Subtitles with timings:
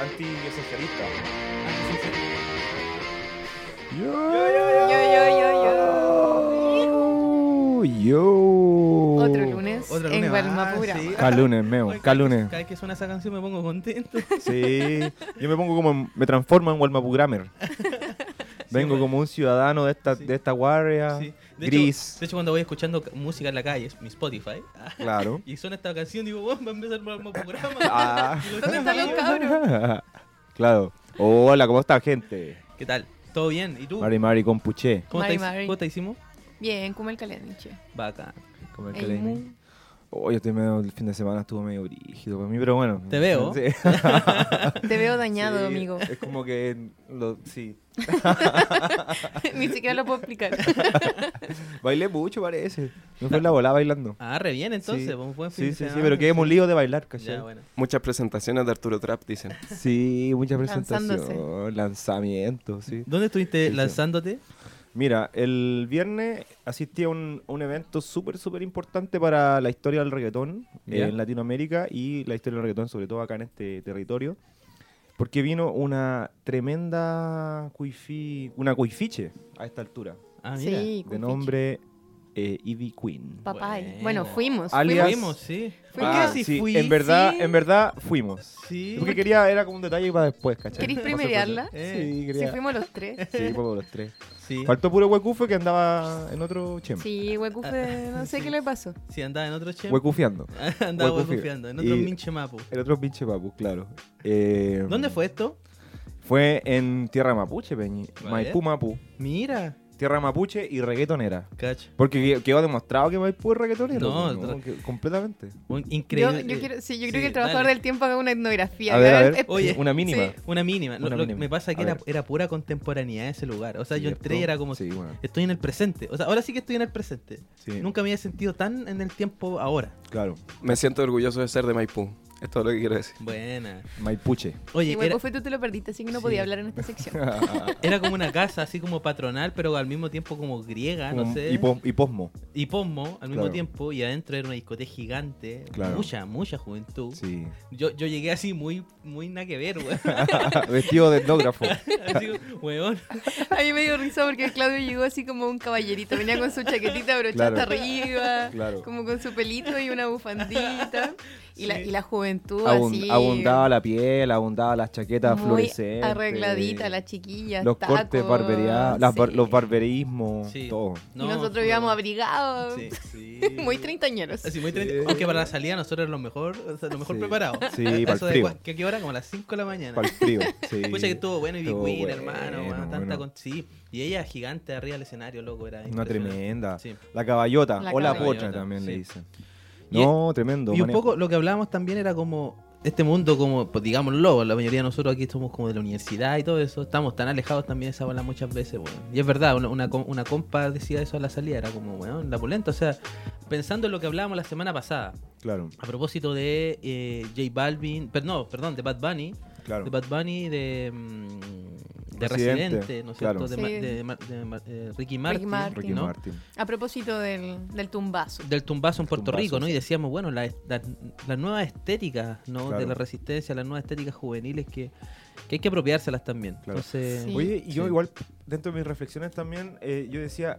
[0.00, 1.04] anti-esencialista.
[3.98, 5.72] Yo, yo, yo, yo.
[8.02, 9.16] Yo.
[9.18, 10.94] Otro lunes Otro en lunes Gualmapura.
[10.94, 11.10] más, sí.
[11.16, 11.88] Cada lunes, meo.
[11.88, 12.44] Oye, Cada vez que- lunes.
[12.48, 14.18] Cada vez que suena esa canción me pongo contento.
[14.40, 15.00] Sí.
[15.40, 15.90] Yo me pongo como.
[15.90, 17.46] en- Me transformo en Walmapu Grammer.
[18.72, 20.24] Vengo como un ciudadano de esta, Sí.
[20.24, 21.18] de esta guardia.
[21.18, 21.32] Sí.
[21.58, 22.12] De Gris.
[22.14, 24.62] Hecho, de hecho, cuando voy escuchando música en la calle, mi Spotify,
[24.96, 25.40] Claro.
[25.46, 27.30] y suena esta canción, digo, "Wow, va a empezar el programa.
[27.90, 28.40] Ah.
[28.60, 30.02] ¿Dónde están los cabros?
[30.54, 30.92] claro.
[31.18, 32.56] Hola, ¿cómo está, gente?
[32.78, 33.06] ¿Qué tal?
[33.34, 33.78] ¿Todo bien?
[33.80, 34.00] ¿Y tú?
[34.00, 35.04] Mari Mari con Puché.
[35.08, 35.66] ¿Cómo, Mari, te, Mari.
[35.66, 36.16] ¿Cómo te hicimos?
[36.60, 37.70] Bien, como el calenche.
[37.94, 38.32] Bacán.
[38.74, 39.52] Como el.
[40.12, 40.18] Mu.
[40.26, 43.02] Oh, yo estoy medio, el fin de semana estuvo medio rígido para mí, pero bueno.
[43.08, 43.52] Te veo.
[43.54, 43.62] Sí.
[44.88, 45.98] Te veo dañado, Sí, amigo.
[46.00, 47.76] Es como que, lo, sí.
[49.54, 50.56] Ni siquiera lo puedo explicar.
[51.82, 52.90] Bailé mucho, parece.
[53.20, 54.16] Me fue en la bola bailando.
[54.18, 55.14] Ah, re bien entonces, Sí.
[55.14, 57.36] buen fin Sí, de sí, sí, pero quedé lío de bailar, ¿cachai?
[57.36, 57.60] Ya, bueno.
[57.76, 59.52] Muchas presentaciones de Arturo Trap, dicen.
[59.76, 61.16] Sí, mucha Lanzándose.
[61.16, 63.02] presentación, lanzamiento, sí.
[63.06, 63.76] ¿Dónde estuviste Sí, sí.
[63.76, 64.38] lanzándote?
[64.94, 70.10] Mira, el viernes asistí a un, un evento súper, súper importante para la historia del
[70.10, 74.36] reggaetón eh, en Latinoamérica y la historia del reggaetón, sobre todo acá en este territorio.
[75.16, 80.80] Porque vino una tremenda cuifi, una cuifiche a esta altura, Ah, mira.
[80.80, 81.80] Sí, de nombre
[82.34, 83.40] eh, Ivy Queen.
[83.42, 83.82] Papay.
[83.82, 84.02] Bueno.
[84.02, 84.72] Bueno, fuimos.
[84.74, 85.72] Alias- Fuimos, sí.
[85.92, 87.38] Fui Ah, sí, sí, fui, en verdad, sí.
[87.42, 88.40] en verdad fuimos.
[88.68, 88.96] Sí.
[88.98, 90.80] Porque quería, era como un detalle para después, ¿cachai?
[90.80, 91.68] ¿Queréis Para primerearla?
[91.72, 92.50] Eh, Sí, Sí, quería.
[92.50, 93.28] fuimos los tres.
[93.30, 94.12] Sí, por los tres.
[94.46, 94.64] Sí.
[94.64, 96.98] Faltó puro huecufe que andaba en otro chem.
[96.98, 98.94] Sí, huecufe, no sé qué le pasó.
[99.10, 99.92] Sí, andaba en otro chem.
[99.92, 100.46] Huecufiando.
[100.80, 102.56] andaba huecufiando, en otro minche mapu.
[102.70, 103.86] El otro pinche papu, claro.
[104.24, 105.58] Eh, ¿Dónde fue esto?
[106.20, 108.06] Fue en Tierra Mapuche, Peñi.
[108.22, 108.30] Vaya.
[108.30, 108.96] Maipú Mapu.
[109.18, 109.76] Mira.
[110.02, 111.46] Tierra Mapuche y reggaetonera.
[111.56, 111.88] Cacho.
[111.96, 114.10] Porque que- quedó demostrado que Maipú es reggaetonero.
[114.10, 114.60] No, pues, no.
[114.60, 115.50] que- completamente.
[115.68, 116.44] Un- Increíble.
[116.44, 117.74] yo quiero, sí, yo creo Sí, que el trabajador dale.
[117.76, 118.96] del tiempo haga una etnografía.
[118.96, 119.40] A ver, a Haga- ver.
[119.42, 120.24] es- Oye, una mínima.
[120.24, 120.32] sí.
[120.46, 120.98] Una mínima.
[120.98, 123.76] Lo- que me pasa que era, pura contemporaneidad ese lugar.
[123.76, 124.74] O sea, yo entré y era como.
[124.74, 125.12] Sí, bueno.
[125.22, 126.08] Estoy en el presente.
[126.10, 127.38] O sea, ahora sí que estoy en el presente.
[127.64, 129.94] Sí, Nunca me había sentido tan en el tiempo ahora.
[130.10, 130.34] Claro.
[130.62, 132.10] Me siento orgulloso de ser de Maipú.
[132.42, 133.14] Es todo lo que quiero decir.
[133.20, 133.82] Buena.
[134.00, 134.54] Maipuche.
[134.72, 136.22] Oye, era, huecufe tú te lo perdiste, así que no Sí.
[136.24, 137.14] podía hablar en esta sección.
[137.82, 141.50] era como una casa así como patronal, pero al mismo tiempo como griega, no sé.
[141.52, 142.32] y, pos- y posmo.
[142.52, 143.52] y posmo al mismo Claro.
[143.52, 143.92] tiempo.
[143.92, 145.64] Y adentro era una discoteca gigante.
[145.72, 145.94] Claro.
[145.96, 147.14] Mucha, mucha juventud.
[147.14, 147.46] Sí.
[147.70, 150.00] Yo, yo llegué así muy, muy nada que ver, weón.
[150.68, 151.64] Vestido de etnógrafo.
[152.14, 152.28] Así,
[152.60, 152.98] weón.
[153.50, 156.16] A mí me dio risa porque Claudio llegó así como un caballerito.
[156.16, 157.56] Venía con su chaquetita brochada Claro.
[157.60, 158.82] hasta arriba, Claro.
[158.82, 161.14] como con su pelito y una bufandita.
[161.54, 162.31] Y, la, y la juventud
[162.66, 163.10] Así.
[163.10, 166.04] abundaba la piel, abundaba las chaquetas muy fluorescentes.
[166.04, 167.62] arregladita, la chiquilla.
[167.62, 170.68] Los cortes barbería, las bar- los barberismos, Sí.
[170.68, 170.94] todo.
[171.14, 172.74] Y No, nosotros íbamos abrigados.
[172.78, 173.40] Sí, sí.
[173.58, 174.42] Muy treintañeros.
[174.60, 175.00] Muy treinta- Sí.
[175.06, 177.20] Aunque para la salida nosotros lo mejor, o sea, lo mejor Sí.
[177.20, 177.58] preparados.
[177.74, 178.46] Sí, frío.
[178.46, 178.98] cua- ¿Qué, qué hora?
[178.98, 179.94] Como a las 5 de la mañana.
[179.94, 180.40] Para el frío.
[180.70, 180.82] Sí.
[180.90, 183.18] Pucha que estuvo bueno y Big Queen, bueno, hermano, weón, tanta bueno.
[183.18, 183.66] con- sí.
[183.90, 186.78] Y ella gigante arriba del escenario, loco, era Una tremenda.
[186.78, 186.94] Sí.
[187.12, 187.80] La caballota.
[187.80, 189.20] La o la potra también le sí.
[189.92, 190.02] Dicen.
[190.08, 190.72] Y- No, tremendo.
[190.72, 191.00] Y un manejo.
[191.02, 194.82] poco lo que hablábamos también era como este mundo como, pues digámoslo, la mayoría de
[194.82, 197.94] nosotros aquí somos como de la universidad y todo eso, estamos tan alejados también de
[197.94, 198.88] esa bola muchas veces, weón.
[199.14, 202.38] Y es verdad, una, una compa decía eso a la salida, era como, weón, la
[202.38, 202.98] polenta, o sea,
[203.48, 208.08] pensando en lo que hablábamos la semana pasada, Claro, a propósito de eh, J Balvin,
[208.12, 209.32] pero no, perdón, de Bad Bunny,
[209.64, 209.84] claro.
[209.84, 211.28] de Bad Bunny, de, mm,
[212.22, 213.48] de Residente, Residente, ¿no es cierto?
[213.48, 214.16] De, de
[214.66, 215.74] eh, Ricky Martin, Martin.
[215.82, 216.06] Ricky ¿no?
[216.06, 216.40] Martin.
[216.56, 218.42] A propósito del, del tumbazo.
[218.44, 219.66] del tumbazo en Puerto Tumbazo, Rico, ¿no?
[219.66, 219.72] sí.
[219.72, 220.80] Y decíamos, bueno, la, la,
[221.26, 222.66] la nueva estética, ¿no?
[222.68, 222.78] Claro.
[222.80, 224.90] De la resistencia, las nuevas estéticas juveniles que,
[225.48, 226.54] que hay que apropiárselas también.
[226.56, 226.78] Claro.
[226.78, 227.34] Entonces, Sí.
[227.34, 227.88] Oye, y yo Sí.
[227.88, 228.10] igual,
[228.46, 230.58] dentro de mis reflexiones también, eh, yo decía,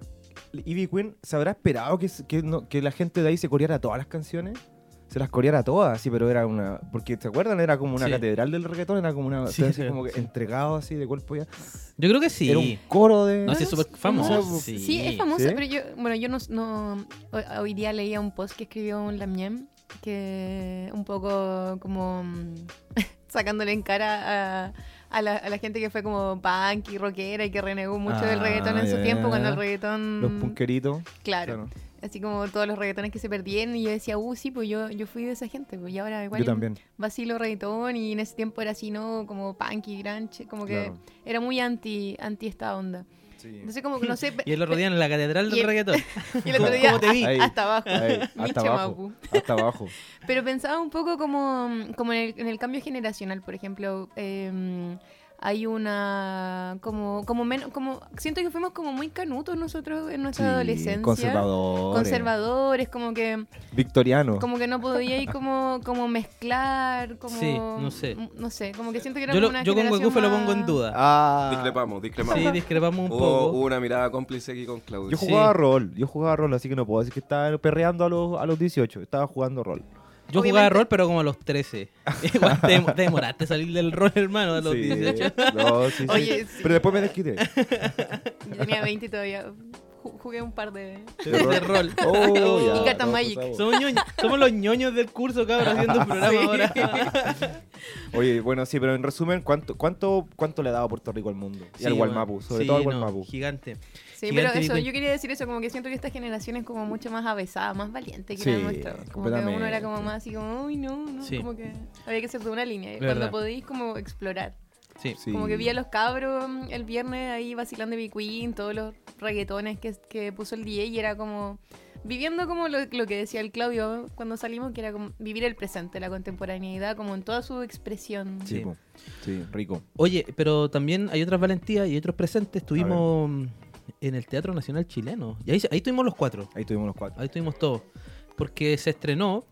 [0.52, 3.80] Ivy Queen, ¿se habrá esperado que, que, no- que la gente de ahí se coreara
[3.80, 4.58] todas las canciones?
[5.14, 6.80] Se las coreara todas, sí, pero era una...
[6.92, 7.60] Porque, ¿te acuerdan?
[7.60, 8.12] Era como una Sí.
[8.12, 9.46] catedral del reggaetón, era como una...
[9.48, 11.46] Sí, así como que entregado así de cuerpo ya.
[11.98, 12.50] yo creo que sí.
[12.50, 13.46] Era un coro de...
[13.46, 14.30] No, sí, es súper famoso.
[14.30, 14.60] famoso.
[14.60, 14.80] Sí.
[14.80, 15.54] Sí, es famosa, ¿Sí?
[15.56, 19.20] pero yo, bueno, yo no, no- hoy, hoy día leía un post que escribió un
[19.20, 19.68] Lamiem
[20.02, 22.56] que un poco como mm,
[23.28, 24.74] sacándole en cara a,
[25.12, 28.22] a la, a la gente que fue como punk y rockera y que renegó mucho
[28.26, 29.04] del Ah, reggaetón en su ya.
[29.04, 31.04] tiempo cuando el reggaetón Los punkeritos.
[31.24, 31.70] claro,
[32.04, 34.90] así como todos los reggaetones que se perdieron y yo decía, uh, sí, pues yo,
[34.90, 36.78] yo fui de esa gente, pues y ahora igual Yo también.
[36.98, 39.26] vacilo reggaetón y en ese tiempo era así, ¿no?
[39.26, 40.98] Como punk y grunge, como que Claro.
[41.26, 43.06] era muy anti, anti esta onda.
[43.38, 43.50] Sí.
[43.50, 44.34] Entonces como que no sé...
[44.46, 45.96] Y el otro día en la catedral Y del el- reggaetón.
[46.46, 47.24] Y el otro ¿Cómo- día cómo te vi?
[47.24, 47.40] a- Ahí.
[47.42, 47.90] hasta abajo.
[47.90, 49.12] Ahí, hasta abajo.
[49.32, 49.88] Hasta abajo.
[50.28, 54.10] Pero pensaba un poco como, como en, el, en el cambio generacional, por ejemplo.
[54.16, 54.98] eh,
[55.46, 60.46] hay una como como menos como siento que fuimos como muy canutos nosotros en nuestra
[60.48, 61.96] Sí, adolescencia Conservadores.
[61.98, 64.40] conservadores como que Victoriano.
[64.40, 68.16] como que no podía ir como como mezclar como Sí, no sé.
[68.38, 70.30] no sé como que siento que era Yo, como lo- una yo con Huecufe lo
[70.30, 70.94] pongo en duda.
[70.96, 72.42] Ah, Discrepamos, discrepamos.
[72.42, 73.58] Sí, discrepamos un Hubo, poco.
[73.58, 75.10] hubo una mirada cómplice aquí con Claudio.
[75.12, 75.28] Yo Sí.
[75.28, 78.40] jugaba rol, yo jugaba rol, así que no puedo decir que estaba perreando a los,
[78.40, 79.84] a los 18, estaba jugando rol.
[80.32, 81.90] Yo jugaba rol, pero como a los 13.
[82.34, 85.34] Igual te, dem- te demoraste a salir del rol, hermano, a los Sí, 18.
[85.56, 86.06] no, sí, sí.
[86.10, 86.60] Oye, sí.
[86.64, 87.36] Pero después me desquité.
[88.50, 89.46] yo tenía 20 y todavía
[90.04, 91.92] ju- jugué un par de De rol.
[92.06, 93.36] Oh, ya, Y Carta no, Magic.
[93.36, 93.56] favor.
[93.58, 93.76] Somos,
[94.20, 96.74] somos los ñoños del curso, cabrón, haciendo un programa ahora.
[98.14, 101.36] Oye, bueno, sí, pero en resumen, ¿cuánto, cuánto, cuánto le ha dado Puerto Rico al
[101.36, 101.66] mundo?
[101.76, 102.14] Y Sí, al bueno.
[102.14, 103.24] Gualmapu, sobre Sí, todo al no, Gualmapu.
[103.26, 103.78] Gigante.
[104.30, 106.86] Sí, pero eso, yo quería decir eso, como que siento que esta generación es como
[106.86, 108.96] mucho más avesada, más valiente que Sí, la nuestra.
[109.12, 111.38] Como que uno era como más así como, uy, no, no, Sí.
[111.38, 111.72] como que
[112.06, 112.98] había que ser de una línea.
[113.00, 114.56] Cuando podéis como explorar.
[115.02, 115.16] Sí.
[115.18, 115.32] Sí.
[115.32, 118.94] Como que vi a los cabros mm, el viernes ahí vacilando de Queen, todos los
[119.20, 121.58] reggaetones que, que puso el DJ y era como
[122.06, 125.56] viviendo como lo, lo que decía el Claudio cuando salimos, que era como vivir el
[125.56, 128.40] presente, la contemporaneidad, como en toda su expresión.
[128.46, 128.64] Sí,
[129.22, 129.44] Sí.
[129.52, 129.82] rico.
[129.96, 132.62] Oye, pero también hay otras valentías y otros presentes.
[132.62, 133.46] Estuvimos mm,
[134.08, 135.38] en el Teatro Nacional Chileno.
[135.46, 136.50] Y ahí, ahí estuvimos los cuatro.
[136.56, 137.20] Ahí tuvimos los cuatro.
[137.22, 137.82] Ahí estuvimos todos.
[138.36, 139.46] Porque se estrenó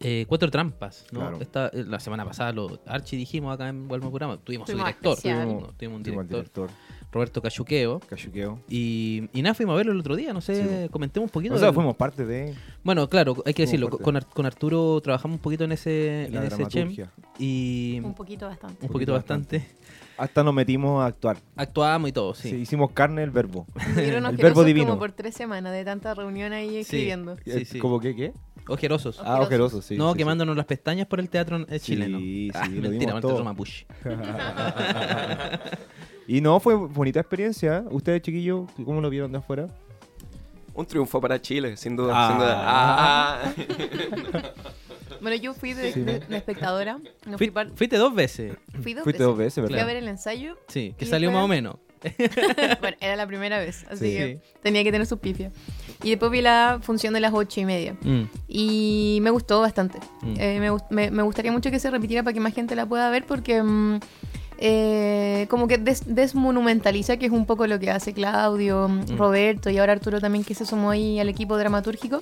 [0.00, 1.20] eh, Cuatro Trampas, ¿no?
[1.20, 1.38] Claro.
[1.40, 4.36] Esta, eh, la semana pasada lo Archie dijimos acá en Gualmapurama.
[4.38, 5.18] Tuvimos su Tuvimos director.
[5.18, 6.70] Tuvimos, tuvimos un Tuvimos al director, director,
[7.12, 8.00] Roberto Cachuqueo.
[8.00, 8.58] Cachuqueo.
[8.68, 10.32] Y, y nada, fuimos a verlo el otro día.
[10.32, 11.54] No sé, Sí, comentemos un poquito.
[11.54, 13.88] O sea, del- fuimos parte de Bueno, claro, hay que decirlo.
[13.88, 16.92] Con, Ar- con Arturo trabajamos un poquito en ese, en ese chem.
[17.38, 18.84] Y Un poquito bastante.
[18.84, 19.64] un poquito bastante.
[20.16, 21.38] Hasta nos metimos a actuar.
[21.56, 22.50] Actuábamos y todo, sí.
[22.50, 23.66] Sí, hicimos carne el verbo.
[23.76, 24.86] Estuvieron El verbo divino.
[24.86, 27.36] como por tres semanas de tanta reunión ahí escribiendo.
[27.44, 27.78] Sí, Eh, sí.
[27.78, 28.32] ¿Cómo qué, qué?
[28.68, 29.20] Ojerosos.
[29.22, 29.96] Ah, ojeroso, sí.
[29.96, 32.18] no, sí, quemándonos las pestañas por el teatro Sí, chileno.
[32.18, 33.86] sí, Ah, lo mentira, por el teatro mapuche.
[34.02, 34.04] sí.
[36.28, 37.84] y no, fue bonita experiencia.
[37.90, 39.68] ¿Ustedes, chiquillos, cómo lo vieron de afuera?
[40.74, 42.12] Un triunfo para Chile, sin duda.
[42.16, 42.28] Ah.
[42.28, 42.62] sin duda.
[42.64, 43.52] Ah.
[45.20, 46.00] Bueno, yo fui de, Sí.
[46.00, 46.98] de- de espectadora.
[47.26, 48.54] No Fui- fui, par- fuiste dos veces.
[48.82, 49.26] fui dos Fuiste veces.
[49.26, 49.80] dos veces, Fui ¿verdad?
[49.80, 50.56] a ver el ensayo.
[50.68, 51.76] Sí, que Y salió después- más o menos.
[52.80, 54.16] bueno, era la primera vez, así Sí.
[54.16, 55.52] que tenía que tener sus pifias.
[56.02, 57.96] Y después vi la función de las ocho y media.
[58.02, 59.98] Mm, Y me gustó bastante.
[60.20, 60.34] Mm.
[60.38, 62.84] Eh, me, gust- me- me gustaría mucho que se repitiera para que más gente la
[62.84, 64.00] pueda ver porque mm,
[64.58, 69.16] eh, como que des- desmonumentaliza, que es un poco lo que hace Claudio, Mm.
[69.16, 72.20] Roberto y ahora Arturo también que se sumó ahí al equipo dramatúrgico,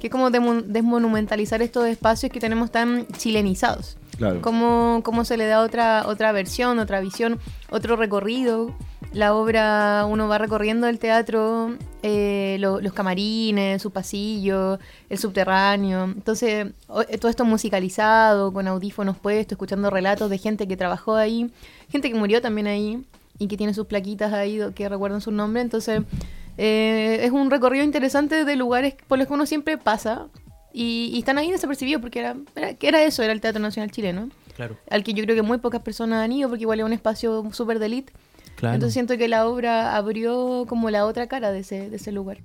[0.00, 3.96] que es como desmonumentalizar estos espacios que tenemos tan chilenizados.
[4.16, 4.40] Claro.
[4.40, 7.38] Cómo, cómo se le da otra, otra versión, otra visión,
[7.70, 8.72] otro recorrido.
[9.12, 14.78] La obra, uno va recorriendo el teatro, eh, lo- los camarines, su pasillo,
[15.10, 16.04] el subterráneo.
[16.04, 16.68] Entonces,
[17.08, 21.50] eh, todo esto musicalizado, con audífonos puestos, escuchando relatos de gente que trabajó ahí,
[21.90, 23.04] gente que murió también ahí
[23.38, 25.60] y que tiene sus plaquitas ahí que recuerdan su nombre.
[25.62, 26.00] Entonces,
[26.58, 30.28] eh, es un recorrido interesante de lugares por los que uno siempre pasa
[30.72, 34.30] y, y están ahí desapercibidos porque era, era, era eso, era el Teatro Nacional Chileno,
[34.54, 34.76] claro.
[34.90, 37.48] al que yo creo que muy pocas personas han ido porque igual es un espacio
[37.52, 38.12] súper de elite.
[38.56, 38.74] Claro.
[38.74, 42.38] Entonces siento que la obra abrió como la otra cara de ese, de ese lugar.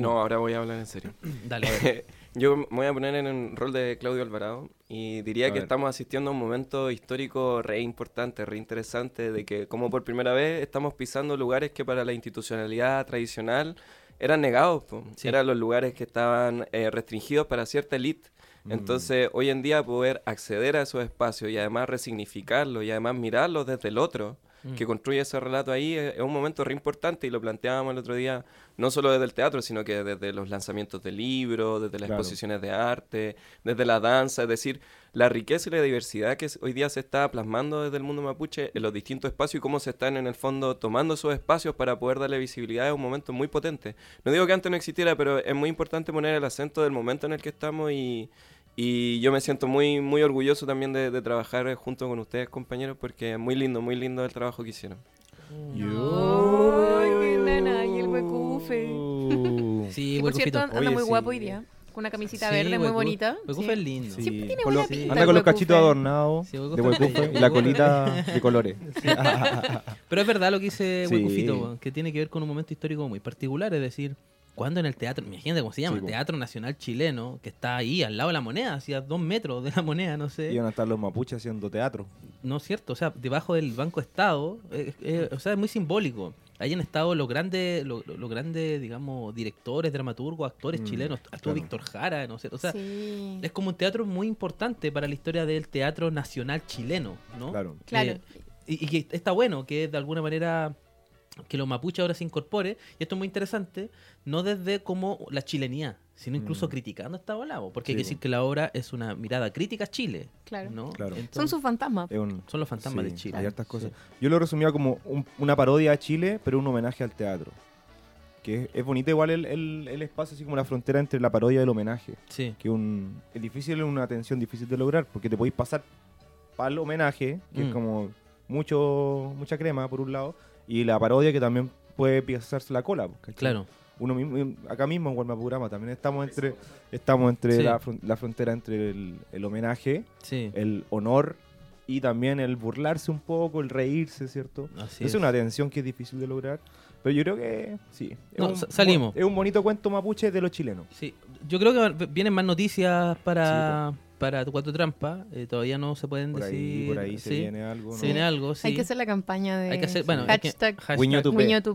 [0.00, 1.12] No, ahora voy a hablar en serio.
[1.46, 2.04] Dale.
[2.36, 5.54] Yo me voy a poner en el rol de Claudio Alvarado y diría A que
[5.54, 5.62] ver.
[5.62, 10.32] estamos asistiendo a un momento histórico re importante, re interesante, de que como por primera
[10.32, 13.76] vez estamos pisando lugares que para la institucionalidad tradicional
[14.18, 14.84] eran negados.
[15.16, 15.28] Sí.
[15.28, 18.30] eran los lugares que estaban eh, restringidos para cierta élite.
[18.64, 18.72] Mm.
[18.72, 23.66] Entonces, hoy en día poder acceder a esos espacios y además resignificarlos y además mirarlos
[23.66, 24.74] desde el otro, Mm.
[24.76, 27.98] que construye ese relato ahí, es, es un momento re importante y lo planteábamos el
[27.98, 28.44] otro día,
[28.78, 32.20] no solo desde el teatro, sino que desde los lanzamientos de libros, desde las Claro.
[32.22, 34.80] exposiciones de arte, desde la danza, es decir,
[35.12, 38.70] la riqueza y la diversidad que hoy día se está plasmando desde el mundo mapuche
[38.74, 41.98] en los distintos espacios y cómo se están en el fondo tomando esos espacios para
[41.98, 43.94] poder darle visibilidad es un momento muy potente.
[44.24, 47.26] No digo que antes no existiera, pero es muy importante poner el acento del momento
[47.26, 48.28] en el que estamos y,
[48.76, 52.48] y yo me siento muy, muy orgulloso también de, de trabajar eh, junto con ustedes,
[52.48, 54.98] compañeros, porque es muy lindo, muy lindo el trabajo que hicieron.
[55.50, 58.88] Ay, qué nana, y el huecufe.
[59.92, 61.08] Sí, Y por cierto, anda Oye, muy sí.
[61.08, 61.64] guapo hoy día.
[61.92, 63.36] Con una camisita Sí, verde muy Huecu- bonita.
[63.46, 63.72] Huecufe Sí.
[63.72, 64.14] es lindo.
[64.16, 65.54] Sí, Siempre tiene con buena los- pinta anda el con los Huecufe.
[65.54, 68.76] cachitos adornados Sí, de Huecufe y la colita de colores.
[70.08, 71.14] Pero es verdad lo que dice Sí.
[71.14, 74.16] Huecufito, weón, que tiene que ver con un momento histórico muy particular, es decir,
[74.54, 76.10] cuando en el teatro, imagínate cómo se llama, Sí, el.
[76.10, 79.64] Teatro Nacional Chileno, que está ahí al lado de la moneda, así a dos metros
[79.64, 80.52] de la moneda, no sé.
[80.52, 82.06] Iban a estar los mapuches haciendo teatro.
[82.42, 85.68] No es cierto, o sea, debajo del Banco Estado, eh, eh, o sea, es muy
[85.68, 86.34] simbólico.
[86.60, 91.20] hayan estado los grandes, los, los grandes, digamos, directores, dramaturgos, actores Mm, chilenos.
[91.20, 91.54] Claro.
[91.54, 92.48] Víctor Jara, no sé.
[92.52, 93.40] O sea, sí.
[93.42, 97.50] es como un teatro muy importante para la historia del teatro nacional chileno, ¿no?
[97.50, 97.76] Claro.
[97.86, 98.12] Claro.
[98.12, 98.20] Eh,
[98.66, 100.74] y, y que está bueno que de alguna manera
[101.48, 103.90] que los mapuches ahora se incorpore, y esto es muy interesante,
[104.24, 106.70] no desde como la chilenía, sino incluso Mm.
[106.70, 109.84] criticando esta ola, po, porque hay que decir que la obra es una mirada crítica
[109.84, 110.70] a Chile, Claro.
[110.70, 110.90] ¿no?
[110.90, 111.16] Claro.
[111.32, 112.08] Son sus fantasmas.
[112.12, 113.38] Un- son los fantasmas sí, de Chile.
[113.38, 113.90] Hay hartas cosas.
[113.90, 113.96] Sí.
[114.20, 117.50] Yo lo resumía como un- una parodia a Chile, pero un homenaje al teatro.
[118.44, 121.30] Que es, es bonito igual el, el- el espacio, así como la frontera entre la
[121.32, 122.14] parodia y el homenaje.
[122.28, 125.82] Sí, Que un, es difícil, es una tensión difícil de lograr, porque te podéis pasar
[126.54, 127.66] para el homenaje, que Mm.
[127.66, 128.10] es como
[128.46, 130.34] mucho mucha crema por un lado,
[130.68, 133.08] y la parodia que también puede pisarse la cola.
[133.20, 133.34] ¿cachai?
[133.34, 133.66] claro.
[134.00, 136.56] Uno mismo, acá mismo en Gualmapurama también estamos entre
[136.90, 137.62] estamos entre Sí.
[137.62, 141.36] la, fron- la frontera entre el, el homenaje, Sí, el honor
[141.86, 144.68] y también el burlarse un poco, el reírse, ¿cierto?
[144.78, 145.14] así es, es.
[145.14, 146.58] una tensión que es difícil de lograr,
[147.04, 148.16] pero yo creo que sí.
[148.32, 149.14] Es No, un- sa- salimos.
[149.14, 150.86] Es un bonito cuento mapuche de los chilenos.
[150.90, 151.14] Sí,
[151.46, 155.26] yo creo que vienen más noticias para, Sí, para Cuatro Trampas.
[155.32, 156.56] eh, todavía no se pueden Por decir.
[156.58, 157.90] ahí, por ahí se sí, viene algo.
[157.92, 157.96] ¿no?
[157.98, 158.68] se viene algo, sí.
[158.68, 160.96] Hay que hacer la campaña de Hay que hacer- bueno, hay que- hashtag hashtag-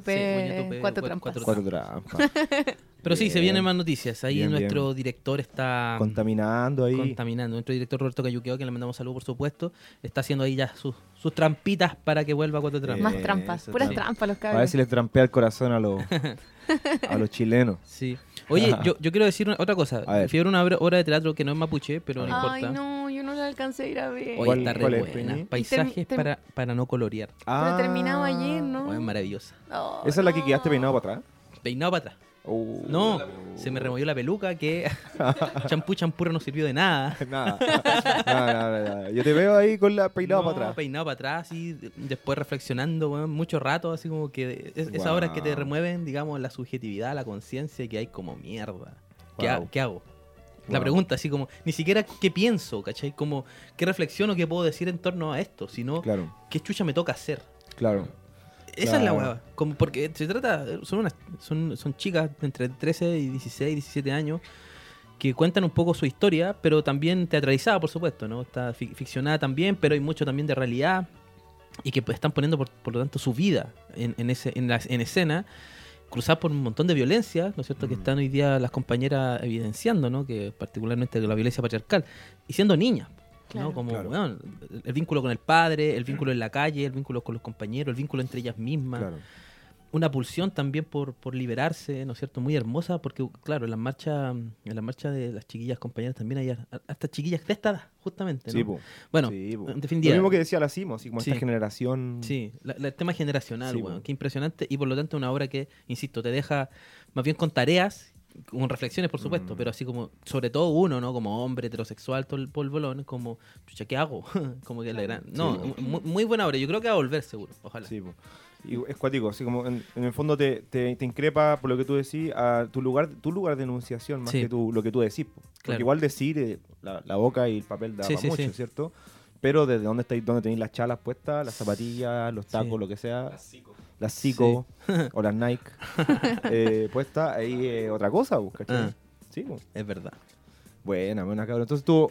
[0.05, 1.37] Sí, cuatro cua- trampas.
[1.43, 2.31] cuatro trampas.
[3.01, 4.23] Pero sí, se vienen más noticias.
[4.25, 4.95] Ahí Bien, nuestro bien.
[4.97, 6.97] director está Contaminando ahí.
[6.97, 7.55] contaminando.
[7.55, 9.71] Nuestro director Roberto Cayuqueo, que le mandamos saludos por supuesto,
[10.03, 13.13] está haciendo ahí ya sus, sus trampitas para que vuelva a Cuatro Trampas.
[13.13, 14.69] Más trampas, puras trampas los A ver cabros.
[14.69, 16.01] si les trampea el corazón a los,
[17.09, 17.77] a los chilenos.
[17.85, 18.17] Sí.
[18.49, 20.03] Oye, yo, yo quiero decir una- otra cosa.
[20.07, 20.29] A ver.
[20.29, 22.61] Fui a ver una obra, obra de teatro que no es mapuche, pero no Ay,
[22.63, 22.69] importa.
[22.81, 24.35] no, yo no la alcancé a ir a ver.
[24.37, 25.33] Oye, ¿Cuál- está re cuál es, buena.
[25.33, 25.43] Peñi?
[25.45, 27.29] Paisajes Y term- para, para no colorear.
[27.45, 28.89] Pero terminaba ayer, ¿no?
[28.89, 29.55] Oye, maravillosa.
[29.71, 30.45] Oh, ¿Esa es la que no.
[30.45, 31.25] quedaste peinado para atrás?
[31.63, 32.28] Peinado para atrás.
[32.51, 32.81] Oh.
[32.87, 33.19] No,
[33.55, 34.89] se me removió la peluca que
[35.67, 37.15] champú champurro no sirvió de nada.
[37.29, 37.59] Nada.
[38.25, 39.09] Nada, nada, nada.
[39.11, 40.75] Yo te veo ahí con la peinado No, para atrás.
[40.75, 45.29] Peinado para atrás y después reflexionando, weón, mucho rato, así como que es- esas horas
[45.31, 48.95] que te remueven, digamos, la subjetividad, la conciencia que hay como mierda.
[49.37, 49.63] ¿Qué, Guau.
[49.63, 50.01] ha- qué hago?
[50.67, 53.11] La pregunta, así como, ni siquiera qué pienso, ¿cachai?
[53.15, 53.43] Como,
[53.75, 57.11] qué reflexiono, qué puedo decir en torno a esto, sino Claro, qué chucha me toca
[57.11, 57.41] hacer.
[57.75, 58.07] claro.
[58.83, 59.41] Esa es la hueá.
[59.55, 64.11] Como porque se trata, son unas, son, son chicas de entre 13 y 16, 17
[64.11, 64.41] años
[65.17, 68.41] que cuentan un poco su historia, pero también teatralizada, por supuesto, ¿no?
[68.41, 71.07] Está fi- ficcionada también, pero hay mucho también de realidad
[71.83, 74.69] y que pues, están poniendo, por, por lo tanto, su vida en, en, ese, en,
[74.69, 75.45] la, en escena,
[76.09, 77.87] cruzada por un montón de violencia, ¿no es cierto?
[77.89, 77.99] Que Mm.
[77.99, 80.25] están hoy día las compañeras evidenciando, ¿no?
[80.25, 82.05] Que particularmente la violencia patriarcal,
[82.47, 83.09] y siendo niñas.
[83.49, 83.69] Claro.
[83.69, 83.73] ¿no?
[83.73, 84.37] Como, Claro.
[84.83, 87.91] el vínculo con el padre, el vínculo en la calle, el vínculo con los compañeros,
[87.91, 89.17] el vínculo entre ellas mismas Claro.
[89.91, 92.41] una pulsión también por, por liberarse, ¿no es cierto?
[92.41, 96.37] Muy hermosa, porque claro, en la marcha, en la marcha de las chiquillas compañeras también
[96.37, 96.55] hay
[96.87, 98.53] hasta chiquillas de esta edad, justamente, ¿no?
[98.59, 98.79] Sí, po.
[99.11, 99.67] Bueno, Sí, po.
[99.71, 101.31] en definitiva, Lo mismo que decía la Simo, así como Sí.
[101.31, 102.19] esta generación.
[102.21, 104.03] sí, la- la- el tema generacional, Sí, weón, po.
[104.03, 106.69] qué impresionante, y por lo tanto una obra que, insisto, te deja
[107.15, 108.13] más bien con tareas,
[108.49, 109.57] con reflexiones, por supuesto, Mm.
[109.57, 111.13] pero así como, sobre todo uno, ¿no?
[111.13, 114.23] Como hombre heterosexual, todo el polvolón, como, chucha, ¿qué hago?
[114.65, 115.23] como que la gran...
[115.31, 115.57] No,
[116.03, 117.87] muy, buena obra, yo creo que va a volver seguro, ojalá.
[117.87, 118.13] Sí, po.
[118.65, 121.77] Y es cuático, así como en, en el fondo te, te, te increpa por lo
[121.77, 124.41] que tú decís a tu lugar, tu lugar de enunciación más Sí.
[124.41, 125.25] que tu, lo que tú decís.
[125.25, 125.33] po.
[125.41, 125.79] Porque Claro.
[125.81, 128.49] igual decir eh, la, la boca y el papel da Sí, pa' sí, mucho, sí.
[128.53, 128.91] ¿cierto?
[129.41, 132.77] Pero desde dónde estáis, dónde tenéis las chalas puestas, las zapatillas, los tacos, Sí.
[132.79, 133.41] lo que sea, las
[134.07, 134.65] Zico
[135.11, 135.63] o las Nike
[136.45, 138.75] eh, puestas, ahí es otra cosa, po, ¿cachai?
[138.77, 138.93] Ah.
[139.29, 139.59] Sí, po.
[139.73, 140.13] Es verdad.
[140.83, 141.63] buena, buena cabrón.
[141.63, 142.09] Entonces tú,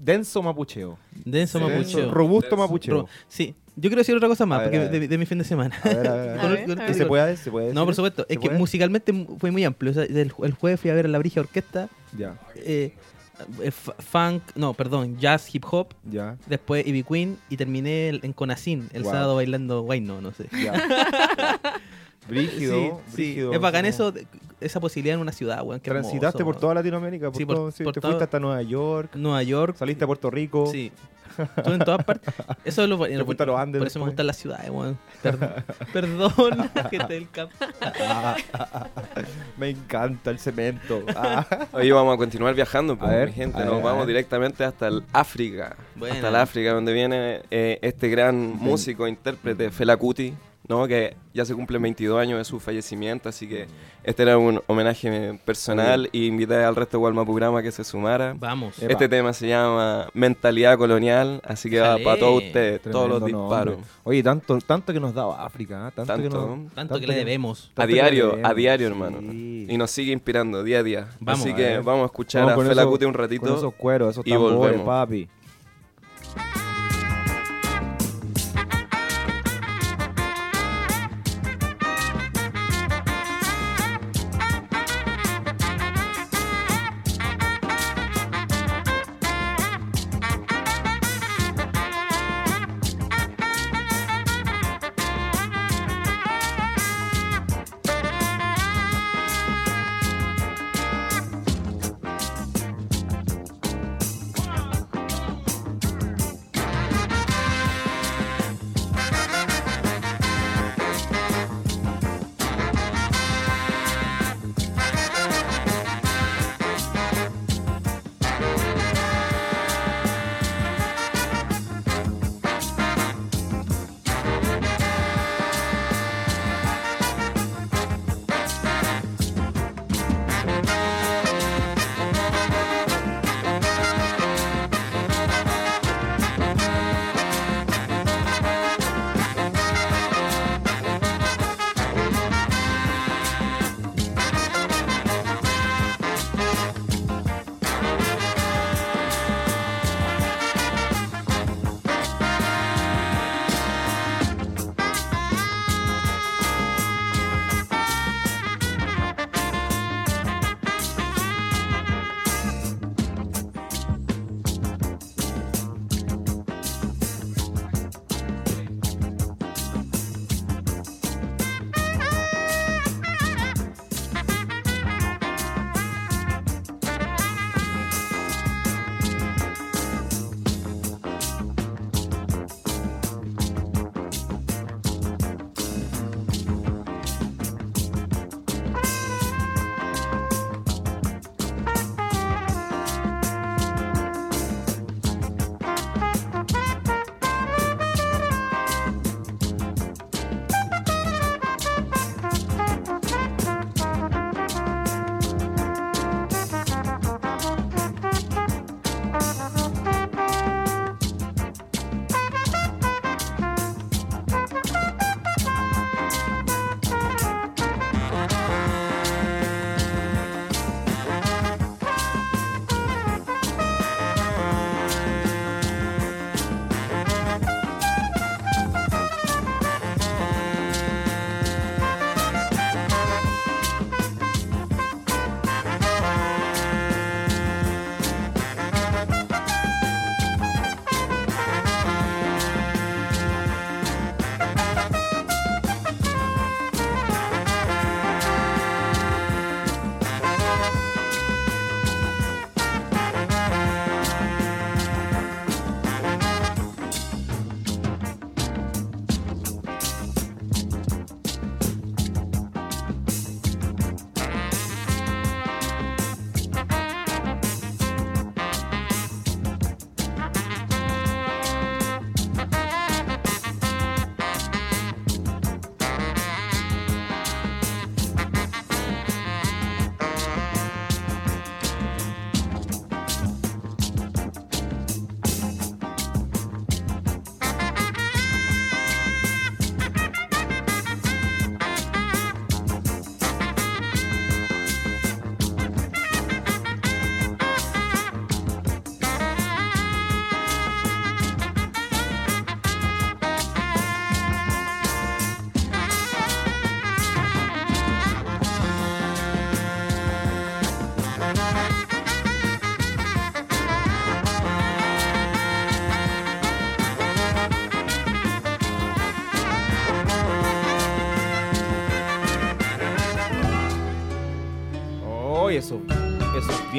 [0.00, 0.98] denso mapucheo.
[1.24, 1.64] Denso Sí.
[1.64, 2.10] mapucheo.
[2.10, 2.56] Robusto Denso.
[2.56, 2.94] mapucheo.
[3.02, 4.90] Ro- Sí, yo quiero decir otra cosa más A porque ver.
[4.90, 5.74] de, de mi fin de semana.
[5.82, 6.38] A ver, a ver, a ver.
[6.40, 8.26] A ver, a ¿Y se puede, se puede No, por supuesto.
[8.26, 8.58] ¿Se Es que puede?
[8.58, 9.92] musicalmente mu- fue muy amplio.
[9.92, 11.88] O sea, el, el jueves fui a ver a la Brigia Orquesta.
[12.18, 12.94] Ya, eh, eh,
[13.98, 15.88] funk, no, perdón, jazz, hip hop.
[16.04, 19.12] ya, Después Ivy Queen y terminé en Conacín el Wow.
[19.12, 20.46] sábado bailando Guayno, no sé.
[20.52, 20.72] ya.
[22.28, 23.40] Brígido, Sí, sí.
[23.52, 24.26] Es bacán eso, de-
[24.60, 25.80] esa posibilidad en una ciudad, weón.
[25.80, 28.24] qué Transitaste hermoso, por toda Latinoamérica, por Sí, por- todo, sí, por te todo- fuiste
[28.24, 29.76] hasta Nueva York, Nueva York.
[29.76, 30.66] saliste a Puerto Rico.
[30.70, 30.92] Sí.
[31.56, 32.32] Estuve en todas partes.
[32.64, 33.18] Eso es lo bueno.
[33.18, 34.12] Te fuiste a los Andes Por eso me después.
[34.12, 34.98] gustan las ciudades, weón.
[35.22, 35.50] Perdón,
[35.92, 37.54] Perdón, gente del campo.
[37.80, 38.36] Ah,
[39.58, 41.02] me encanta el cemento.
[41.16, 41.46] Ah.
[41.72, 43.62] Hoy vamos a continuar viajando, pues, A ver, mi gente.
[43.62, 45.74] a Nos vamos directamente hasta el África.
[45.96, 46.16] Buena.
[46.16, 50.34] Hasta el África, donde viene eh, este gran músico, intérprete, Fela Kuti,
[50.68, 50.86] ¿no?
[50.86, 53.66] Que ya se cumplen 22 años de su fallecimiento, así que
[54.04, 58.34] este era un homenaje personal y invité al resto de Walmapurama que se sumara.
[58.38, 58.78] Vamos.
[58.82, 58.92] Epa.
[58.92, 63.74] Este tema se llama Mentalidad Colonial, así que va para todos ustedes, todos los disparos.
[63.76, 63.90] nombre.
[64.04, 65.92] Oye, tanto, tanto que nos daba África, ¿eh?
[65.94, 66.56] tanto, que Tanto.
[66.56, 67.70] nos, Tanto que le debemos.
[67.76, 68.92] A diario, a diario, sí.
[68.92, 69.20] hermano.
[69.32, 71.08] Y nos sigue inspirando día a día.
[71.20, 73.56] Vamos, así a que vamos a escuchar Vamos a Fela eso- Kuti un Con ratito.
[73.56, 74.86] esos cueros, esos y tambores, volvemos.
[74.86, 75.28] papi.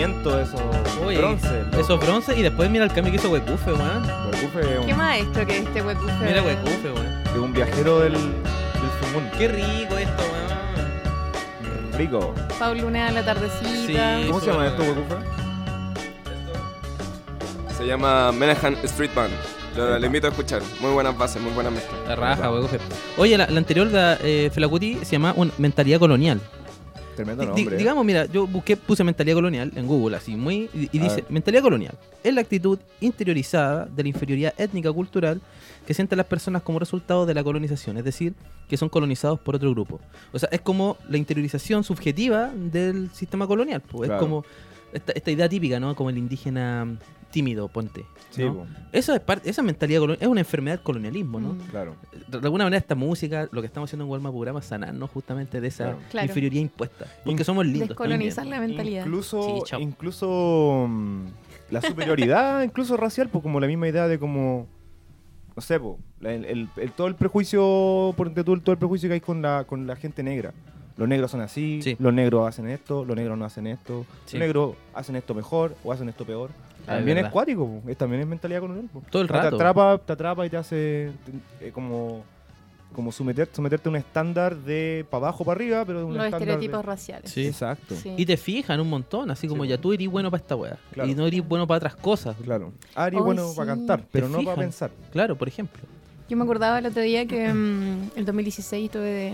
[0.07, 0.61] Vientos, esos
[1.05, 1.63] Oye, bronce.
[1.63, 1.77] loco.
[1.79, 4.03] Esos bronce y después mira el cambio que hizo Huecufe, weón.
[4.31, 6.13] Huecufe un- ¿Qué maestro que este huecufe?
[6.25, 7.23] Mira Huecufe, weón.
[7.25, 8.21] es un viajero del, del
[9.01, 9.29] Fumón.
[9.37, 11.93] Qué rico esto, weón.
[11.97, 12.33] Rico.
[12.59, 14.19] Paul Luna a la tardecita.
[14.21, 14.27] Sí.
[14.27, 14.81] ¿Cómo se llama esto.
[14.83, 15.15] Huecufe?
[17.77, 19.33] Se llama Menahan Street Band.
[19.75, 20.61] Lo, lo invito a escuchar.
[20.79, 21.99] Muy buenas bases, muy buenas mezclas.
[22.07, 22.77] La raja, Huecufe.
[23.17, 26.39] Oye, la, la anterior, la eh, Felacuti, se llama un- Mentalidad Colonial.
[27.15, 27.75] Tremendo nombre.
[27.75, 27.77] ¿eh?
[27.77, 30.69] digamos, mira, yo busqué, puse mentalidad colonial en Google, así muy.
[30.73, 35.41] Y, dice: mentalidad colonial es la actitud interiorizada de la inferioridad étnica cultural
[35.85, 38.33] que sienten las personas como resultado de la colonización, es decir,
[38.69, 39.99] que son colonizados por otro grupo.
[40.31, 43.81] O sea, es como la interiorización subjetiva del sistema colonial.
[43.81, 44.21] pues, Claro.
[44.21, 44.45] Es como
[44.93, 45.95] esta, esta idea típica, ¿no?
[45.95, 46.97] Como el indígena
[47.33, 48.05] tímido, ponte.
[48.29, 48.43] Sí,
[48.93, 51.53] Eso es parte, esa mentalidad colonial es una enfermedad del colonialismo, ¿no?
[51.53, 51.59] Mm.
[51.69, 51.95] claro.
[52.27, 55.59] De alguna manera esta música, lo que estamos haciendo en Walma Programa es sanarnos justamente
[55.59, 55.99] de esa Claro.
[56.09, 56.27] Claro.
[56.27, 57.05] inferioridad impuesta.
[57.25, 57.89] Porque In- somos lindos.
[57.89, 59.05] Descolonizar la mentalidad.
[59.05, 61.25] Incluso, Sí, incluso mm,
[61.71, 64.67] la superioridad, incluso racial, pues como la misma idea de como,
[65.55, 69.09] no sé, po, la- el, el- el- todo el prejuicio, por todo, todo el prejuicio
[69.09, 70.53] que hay con la, con la gente negra.
[70.97, 71.95] Los negros son así, Sí.
[71.99, 74.37] los negros hacen esto, los negros no hacen esto, Sí.
[74.37, 76.51] los negros hacen esto mejor o hacen esto peor.
[76.85, 78.89] Ah, también es cuático, es, también es mentalidad colonial.
[78.91, 79.01] po.
[79.09, 79.55] Todo el Te rato.
[79.55, 81.11] atrapa, te atrapa y te hace
[81.59, 82.23] te- eh, como,
[82.93, 86.25] como someter, someterte a un estándar de para abajo, para arriba, pero de un Los
[86.27, 87.31] estereotipos de- raciales.
[87.31, 87.47] Sí.
[87.47, 87.95] Exacto.
[87.95, 88.13] Sí.
[88.17, 90.77] Y te fijan un montón, así como Sí, ya tú eres bueno para esta weá.
[90.91, 91.09] Claro.
[91.09, 92.35] Y no eres bueno para otras cosas.
[92.43, 92.71] Claro.
[92.93, 93.55] Ari, Ay, bueno sí.
[93.55, 94.91] para cantar, pero no para pensar.
[95.11, 95.81] Claro, por ejemplo.
[96.29, 99.33] Yo me acordaba el otro día que mm, el 2016 estuve de-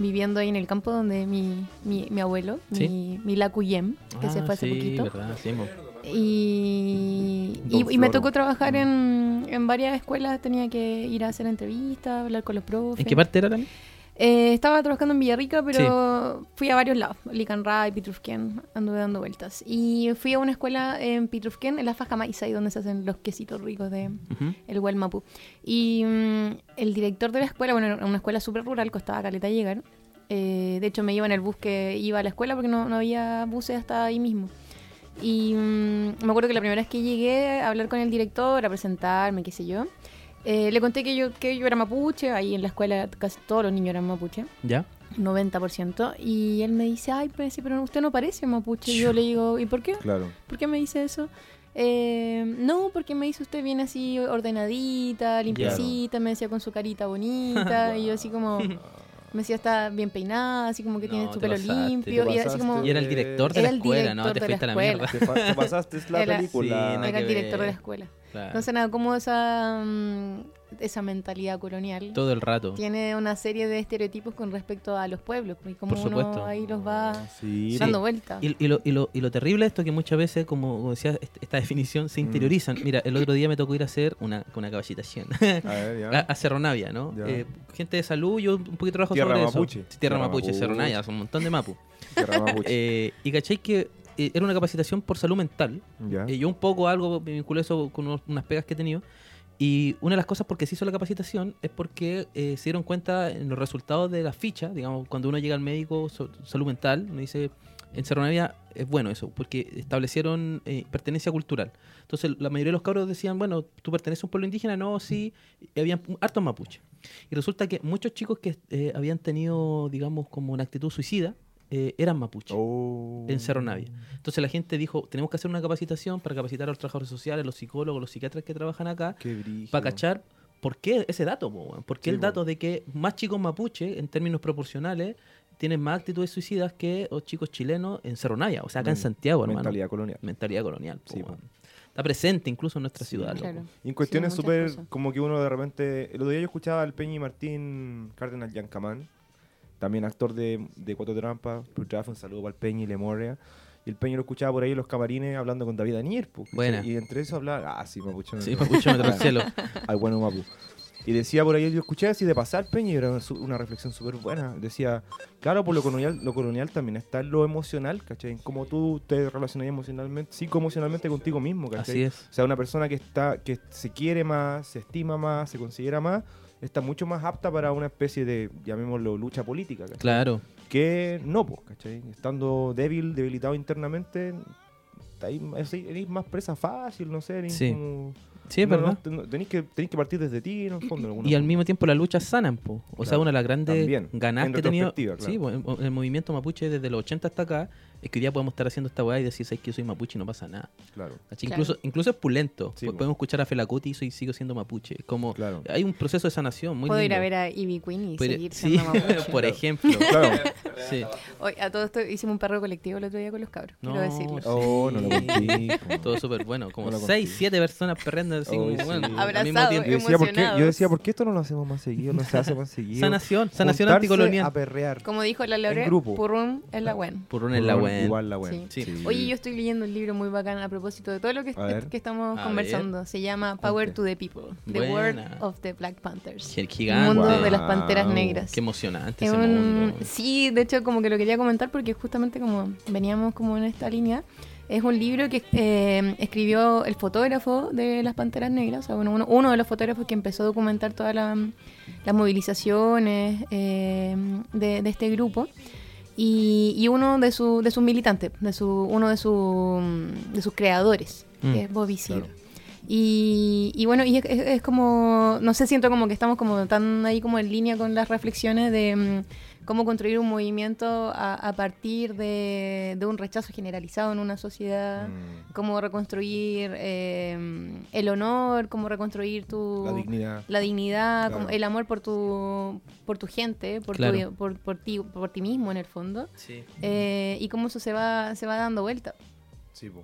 [0.00, 2.88] viviendo ahí en el campo donde mi, mi, mi abuelo, Sí.
[2.88, 5.04] mi, mi Lacuyem, que se Ah, fue hace sí, poquito.
[5.04, 5.66] verdad, sí, mo.
[6.02, 11.46] Y, y, y me tocó trabajar en, en varias escuelas, tenía que ir a hacer
[11.46, 13.00] entrevistas, hablar con los profes.
[13.00, 13.68] ¿En qué parte era también?
[14.22, 19.64] Eh, estaba trabajando en Villarrica, pero fui a varios lados, Licanray, Pitrufquén, anduve dando vueltas.
[19.66, 23.16] Y fui a una escuela en Pitrufquén, en la Fajamaiza, ahí donde se hacen los
[23.16, 24.54] quesitos ricos de Ujú.
[24.68, 25.22] el Hualmapu.
[25.64, 29.48] Y mm, el director de la escuela, bueno, era una escuela súper rural, costaba caleta
[29.48, 29.82] llegar.
[30.28, 32.90] Eh, de hecho, me iba en el bus que iba a la escuela porque no,
[32.90, 34.50] no había buses hasta ahí mismo.
[35.22, 38.66] Y mm, me acuerdo que la primera vez que llegué a hablar con el director,
[38.66, 39.86] a presentarme, qué sé yo,
[40.44, 43.62] eh, le conté que yo, que yo era mapuche, ahí en la escuela casi todos
[43.64, 44.84] los niños eran mapuche, ¿Ya?
[45.18, 48.92] 90%, y él me dice, ay, pues, sí, pero usted no parece mapuche.
[48.92, 49.94] Y yo le digo, ¿y por qué?
[49.94, 50.30] Claro.
[50.46, 51.28] ¿Por qué me dice eso?
[51.74, 57.06] Eh, no, porque me dice usted viene así ordenadita, limpiecita, me decía con su carita
[57.06, 58.78] bonita, y yo así como, me
[59.34, 62.38] decía está bien peinada, así como que No, tiene te su pelo pasaste, limpio, y
[62.38, 62.72] así como...
[62.74, 62.86] pasaste.
[62.86, 64.32] Y era el director de la el escuela, ¿no?
[64.32, 65.06] Te fuiste a la mierda.
[65.06, 66.98] Te, pasaste la Era- película.
[67.02, 68.06] Sí, Era el director de la escuela.
[68.30, 68.46] Claro.
[68.48, 70.40] Entonces nada, como esa, mm,
[70.78, 72.74] esa mentalidad colonial Todo el rato.
[72.74, 76.30] tiene una serie de estereotipos con respecto a los pueblos, y como Por supuesto.
[76.32, 78.42] uno ahí los va Sí, dando vueltas.
[78.42, 80.76] Y, y lo, y, lo, y lo terrible de esto es que muchas veces, como
[80.78, 82.24] como decía est- esta definición, se Mm.
[82.26, 82.76] interiorizan.
[82.84, 86.10] Mira, el otro día me tocó ir a hacer una, una capacitación a ver, ya.
[86.18, 87.12] a, a Cerro Navia, ¿no?
[87.16, 87.24] Ya.
[87.26, 89.80] Eh, gente de salud, yo un poquito trabajo Tierra sobre mapuche.
[89.80, 89.88] eso.
[89.88, 90.58] Tierra, Tierra Mapuche, mapuche.
[90.58, 91.76] Cerro Navia, son un montón de mapu.
[92.14, 92.68] Tierra mapuche.
[92.72, 93.88] Eh, y caché que
[94.26, 95.80] eh, era una capacitación por salud mental.
[96.08, 96.24] ya.
[96.28, 99.02] Eh, yo un poco algo me vinculé eso con unos- unas pegas que he tenido.
[99.58, 102.64] Y una de las cosas por qué se hizo la capacitación es porque eh, se
[102.64, 106.30] dieron cuenta en los resultados de la ficha, digamos, cuando uno llega al médico so-
[106.44, 107.50] salud mental, uno dice,
[107.92, 111.72] en Cerro Navia es bueno eso, porque establecieron eh, pertenencia cultural.
[112.02, 114.76] Entonces la mayoría de los cabros decían, bueno, ¿tú perteneces a un pueblo indígena?
[114.78, 115.34] No, sí,
[115.74, 116.80] y habían hartos mapuches.
[117.30, 121.34] Y resulta que muchos chicos que eh, habían tenido, digamos, como una actitud suicida,
[121.70, 123.24] eh, eran mapuches Oh.
[123.28, 123.86] en Cerro Navia.
[124.16, 127.46] Entonces la gente dijo, tenemos que hacer una capacitación para capacitar a los trabajadores sociales,
[127.46, 129.16] los psicólogos, los psiquiatras que trabajan acá,
[129.70, 130.22] para cachar
[130.60, 132.22] por qué ese dato, po, por qué Sí, el po.
[132.22, 135.16] dato de que más chicos mapuche, en términos proporcionales,
[135.58, 138.94] tienen más actitudes suicidas que los chicos chilenos en Cerro Navia, o sea, acá en
[138.96, 139.58] Men- Santiago, hermano.
[139.60, 140.18] Mentalidad colonial.
[140.22, 140.98] Mentalidad colonial.
[140.98, 141.22] po, Sí.
[141.88, 143.36] Está presente incluso en nuestra Sí, ciudad.
[143.36, 143.64] Claro.
[143.84, 146.04] Y en cuestiones súper, como que uno de repente.
[146.14, 149.08] El otro día yo escuchaba al Peñi Martín Cárdenas Yancamán,
[149.80, 151.66] también actor de, de Cuatro Trampas.
[151.88, 153.38] Trabajo, un saludo para el Peñi y Lemoria.
[153.84, 156.28] Y el Peñi lo escuchaba por ahí en los camarines hablando con David Anier.
[156.28, 156.46] ¿cachai?
[156.52, 156.84] Buena.
[156.84, 157.80] Y entre eso hablaba.
[157.80, 158.40] Ah, sí, Mapuche.
[158.42, 159.40] Sí, papucho, me el cielo.
[159.88, 160.44] al bueno Mapu.
[161.06, 163.90] Y decía por ahí, yo escuché así de pasar Peña y era una, una reflexión
[163.90, 164.54] súper buena.
[164.58, 165.02] Decía,
[165.40, 168.32] claro, por lo colonial, lo colonial también está en lo emocional, ¿cachai?
[168.32, 171.94] En cómo tú te relacionas emocionalmente, psicoemocionalmente contigo mismo, ¿cachai?
[171.94, 172.28] Así es.
[172.28, 176.02] O sea, una persona que está que se quiere más, se estima más, se considera
[176.02, 176.22] más,
[176.60, 179.98] está mucho más apta para una especie de, llamémoslo, lucha política, ¿cachai?
[179.98, 180.40] Claro.
[180.68, 182.02] Que no, pues, ¿cachai?
[182.10, 184.34] Estando débil, debilitado internamente,
[185.72, 187.72] eres más presa fácil, no sé, Sí.
[187.72, 188.14] como...
[188.48, 188.98] Sí, no, verdad.
[189.04, 191.20] no, tenéis, que, tenéis que partir desde ti, en el fondo.
[191.24, 192.82] Y al mismo tiempo la lucha sanan, po.
[192.96, 195.20] O sea, Claro, una de las grandes también, ganas en que ha tenido claro.
[195.20, 197.70] sí, po, el, el movimiento mapuche desde los 80 hasta acá
[198.02, 199.84] es que hoy día podemos estar haciendo esta weá y decir, ¿sabes que yo soy
[199.84, 200.70] mapuche y no pasa nada?
[200.94, 201.14] Claro.
[201.40, 202.72] Incluso, incluso es pulento.
[202.76, 202.86] Sí.
[202.86, 204.96] Podemos escuchar a Felacuti y soy, sigo siendo mapuche.
[204.98, 205.62] Es como, Claro.
[205.68, 207.16] hay un proceso de sanación muy Puedo ir lindo.
[207.16, 209.30] a ver a Ivy Queen y Podría- seguir sí, siendo mapuche.
[209.30, 209.90] por ejemplo.
[210.10, 210.30] Claro.
[210.88, 211.04] Sí.
[211.40, 214.00] Hoy, a todo esto hicimos un perro colectivo el otro día con los cabros, quiero
[214.00, 214.40] decirlo.
[214.44, 215.08] Oh, no lo.
[216.02, 216.70] Todo súper bueno.
[216.70, 217.38] Como No lo 6, conté.
[217.38, 219.88] 7 personas perreando así como, bueno, al mismo Abrazado, tiempo.
[219.88, 222.12] Yo decía, ¿por qué, yo decía, ¿por qué esto no lo hacemos más seguido?
[222.12, 223.00] No se hace más seguido.
[223.00, 224.46] Sanación, sanación anticolonial.
[224.46, 225.02] A perrear.
[225.02, 225.86] Como dijo la Laura.
[225.88, 227.18] Purrún es la buena.
[227.30, 228.58] Una en la Igual- Igual la buena.
[228.68, 228.84] Sí.
[228.84, 229.02] Sí.
[229.06, 231.86] Oye, yo estoy leyendo un libro muy bacán a propósito de todo lo que, ver.
[231.88, 233.04] que estamos A conversando.
[233.06, 233.92] Se llama Power Cuente.
[233.94, 234.92] to the People, The Buena.
[234.92, 236.56] World of the Black Panthers.
[236.56, 237.06] El El gigante.
[237.14, 237.42] mundo Wow.
[237.44, 238.52] de las panteras negras.
[238.52, 239.96] Qué emocionante Es ese un- mundo.
[240.04, 243.88] Sí, de hecho como que lo quería comentar porque justamente como veníamos como en esta
[243.90, 244.22] línea,
[244.68, 249.10] es un libro que eh, escribió el fotógrafo de las Panteras Negras, o sea, uno,
[249.10, 251.34] uno- uno de los fotógrafos que empezó a documentar todas la-
[252.04, 254.16] las movilizaciones eh,
[254.52, 255.48] de, de este grupo.
[256.22, 259.80] Y, y uno de, su- de sus militantes, de su, uno de, su,
[260.34, 262.26] de sus creadores, Mm, que es Bobby claro.
[262.86, 266.66] Y, y bueno, y es, es- es como, no sé, siento como que estamos como
[266.66, 269.24] tan ahí como en línea con las reflexiones de mm,
[269.70, 275.06] cómo construir un movimiento a, a partir de, de un rechazo generalizado en una sociedad,
[275.06, 277.38] Mm, cómo reconstruir eh,
[277.92, 279.84] el honor, cómo reconstruir tu...
[279.86, 280.42] La dignidad.
[280.48, 281.34] la dignidad, Claro.
[281.44, 284.30] como el amor por tu, por tu gente, por, Claro.
[284.30, 286.64] tu, por, por ti, por ti mismo en el fondo, Sí.
[286.82, 289.14] eh, y cómo eso se va, se va dando vuelta.
[289.72, 290.02] Sí, po.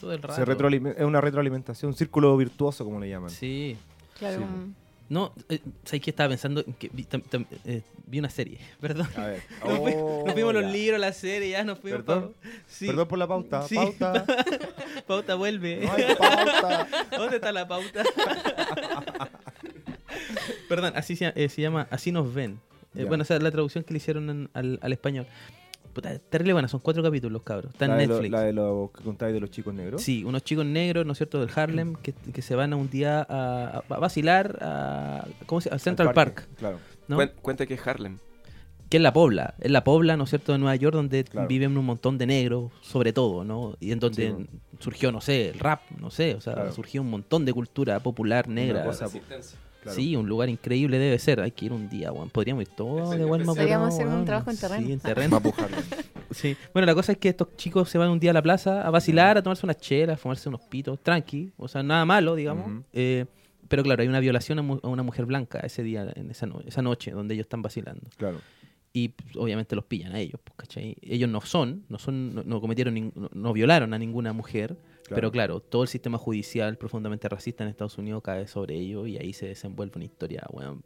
[0.00, 0.36] Todo el rato.
[0.36, 3.30] Se retroalime- es una retroalimentación, un círculo virtuoso, como le llaman.
[3.30, 3.76] Sí.
[4.16, 4.44] Claro, Sí.
[5.10, 6.62] No, eh, ¿sabes qué estaba pensando?
[6.78, 9.08] Que vi, tam- tam- eh, vi una serie, perdón.
[9.16, 9.42] A ver.
[9.66, 10.68] Nos, fui- Oh, nos vimos los ya.
[10.70, 12.02] libros, la serie, ya nos fuimos.
[12.02, 12.34] Perdón.
[12.40, 12.86] pa- Sí.
[12.86, 13.62] Perdón por la pauta.
[13.66, 13.74] Sí.
[13.76, 14.24] Pauta.
[15.06, 15.80] Pauta vuelve.
[15.86, 16.88] No hay pauta.
[17.16, 18.02] ¿Dónde está la pauta?
[20.68, 22.60] Perdón, así se, eh, se llama Así nos ven.
[22.94, 25.26] Eh, bueno, esa es la traducción que le hicieron en- al, al español.
[25.98, 27.72] Puta, terrible buena, son cuatro capítulos, cabros.
[27.72, 28.30] Está en la, de lo- Netflix.
[28.30, 30.00] la de los que contáis de los chicos negros.
[30.00, 32.88] Sí, unos chicos negros, ¿no es cierto?, del Harlem, que, que se van a un
[32.88, 36.78] día a, a vacilar a, ¿cómo se Central parque, Park, Claro.
[37.08, 37.16] ¿no?
[37.16, 38.18] Cuen- Cuente que es Harlem.
[38.88, 41.48] que es la Pobla, es la Pobla, ¿no es cierto?, de Nueva York, donde Claro.
[41.48, 43.76] viven un montón de negros, sobre todo, ¿no?
[43.80, 44.46] Y en donde Sí, bueno.
[44.78, 46.70] surgió, no sé, el rap, no sé, o sea, Claro.
[46.70, 48.84] surgió un montón de cultura popular negra.
[48.84, 49.08] cosa-
[49.88, 50.00] Claro.
[50.00, 51.40] Sí, un lugar increíble debe ser.
[51.40, 52.30] Hay que ir un día, weón.
[52.30, 53.56] Podríamos ir todos de Walmart.
[53.58, 54.86] Podríamos hacer un trabajo en terreno.
[54.86, 55.42] Sí, en terreno.
[56.30, 56.54] Sí.
[56.74, 58.90] Bueno, la cosa es que estos chicos se van un día a la plaza a
[58.90, 61.52] vacilar, a tomarse unas chelas, a fumarse unos pitos, tranqui.
[61.56, 62.84] O sea, nada malo, digamos.
[62.92, 63.24] Eh,
[63.66, 66.44] pero claro, hay una violación a, mu- a una mujer blanca ese día, en esa,
[66.46, 68.10] no- esa noche, donde ellos están vacilando.
[68.18, 68.40] Claro.
[68.92, 70.96] Y pues, obviamente los pillan a ellos, pues, ¿cachai?
[71.00, 74.76] Ellos no son, no son, no, no cometieron, no violaron a ninguna mujer,
[75.08, 79.16] pero claro, todo el sistema judicial profundamente racista en Estados Unidos cae sobre ellos y
[79.18, 80.82] ahí se desenvuelve una historia, weón,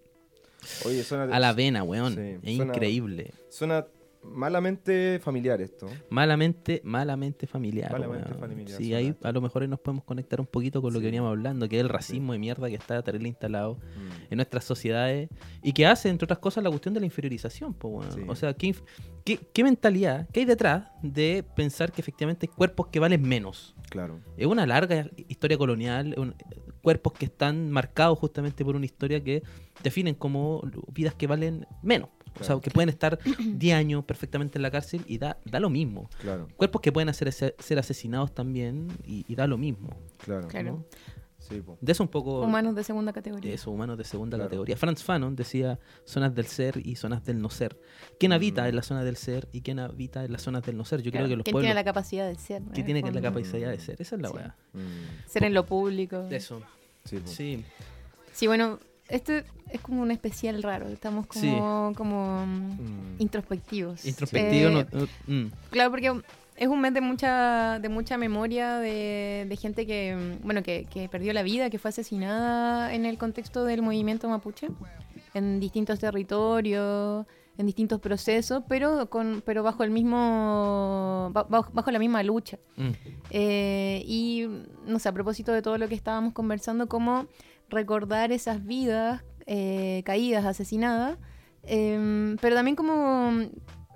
[0.85, 2.15] Oye, suena, a la vena, weón.
[2.15, 3.33] Sí, es suena- increíble.
[3.49, 3.87] suena
[4.25, 5.89] malamente familiar esto.
[6.11, 7.91] Malamente, malamente familiar.
[7.93, 11.03] Malamente familiar, Sí, ahí a lo mejor nos podemos conectar un poquito con lo Sí.
[11.03, 14.33] que veníamos hablando, que es el racismo de mierda que está terrible instalado Mm.
[14.33, 15.29] en nuestras sociedades
[15.63, 17.75] y que hace, entre otras cosas, la cuestión de la inferiorización.
[17.75, 18.03] po.
[18.11, 18.21] Sí.
[18.27, 18.83] O sea, ¿qué, inf-
[19.25, 23.75] qué, qué mentalidad, qué hay detrás de pensar que efectivamente hay cuerpos que valen menos?
[23.91, 24.21] Claro.
[24.37, 26.35] Es una larga historia colonial, un-
[26.83, 29.43] cuerpos que están marcados justamente por una historia que
[29.83, 32.09] definen como vidas que valen menos.
[32.35, 32.61] O sea, Claro.
[32.61, 36.09] que pueden estar 10 años perfectamente en la cárcel y da, da lo mismo.
[36.21, 36.49] Claro.
[36.57, 39.91] Cuerpos que pueden hacer, ser asesinados también y, y da lo mismo.
[40.19, 40.49] Claro.
[40.49, 40.73] Claro.
[40.73, 40.85] ¿no?
[41.39, 41.61] Sí.
[41.81, 42.41] De eso un poco...
[42.43, 43.53] Humanos de segunda categoría.
[43.53, 44.49] Eso, humanos de segunda Claro.
[44.49, 44.77] categoría.
[44.77, 47.81] Franz Fanon decía zonas del ser y zonas del no ser.
[48.21, 48.67] ¿Quién habita Mm.
[48.69, 51.03] en la zona del ser y quién habita en las zonas del no ser?
[51.03, 51.67] Yo Claro, creo que los ¿Quién pueblos...
[51.67, 52.63] tiene la capacidad de ser?
[52.73, 53.41] ¿Quién en tiene que la fondo?
[53.41, 54.01] capacidad de ser?
[54.01, 54.35] Esa es la Sí.
[54.37, 54.57] weá.
[54.73, 55.29] Mm.
[55.29, 56.29] Ser en lo público.
[56.31, 56.63] Eso.
[57.05, 57.21] Sí.
[57.25, 57.65] Sí.
[58.33, 58.79] Sí, bueno,
[59.13, 59.33] esto
[59.71, 60.89] es como un especial raro.
[60.89, 64.05] Estamos como, como mm, introspectivos.
[64.05, 64.69] Introspectivo.
[64.71, 65.07] Eh, no- no-
[65.47, 65.51] mm.
[65.71, 66.13] Claro, porque
[66.57, 71.09] es un mes de mucha, de mucha memoria de, de gente que, bueno, que, que
[71.09, 74.69] perdió la vida, que fue asesinada en el contexto del movimiento mapuche,
[75.35, 77.27] en distintos territorios,
[77.59, 82.59] en distintos procesos, pero con, pero bajo el mismo, ba- bajo, bajo la misma lucha.
[82.77, 82.91] Mm.
[83.31, 84.47] Eh, y
[84.87, 87.27] no sé, a propósito de todo lo que estábamos conversando, cómo
[87.73, 91.19] recordar esas vidas eh, caídas, asesinadas,
[91.65, 93.33] em, pero también como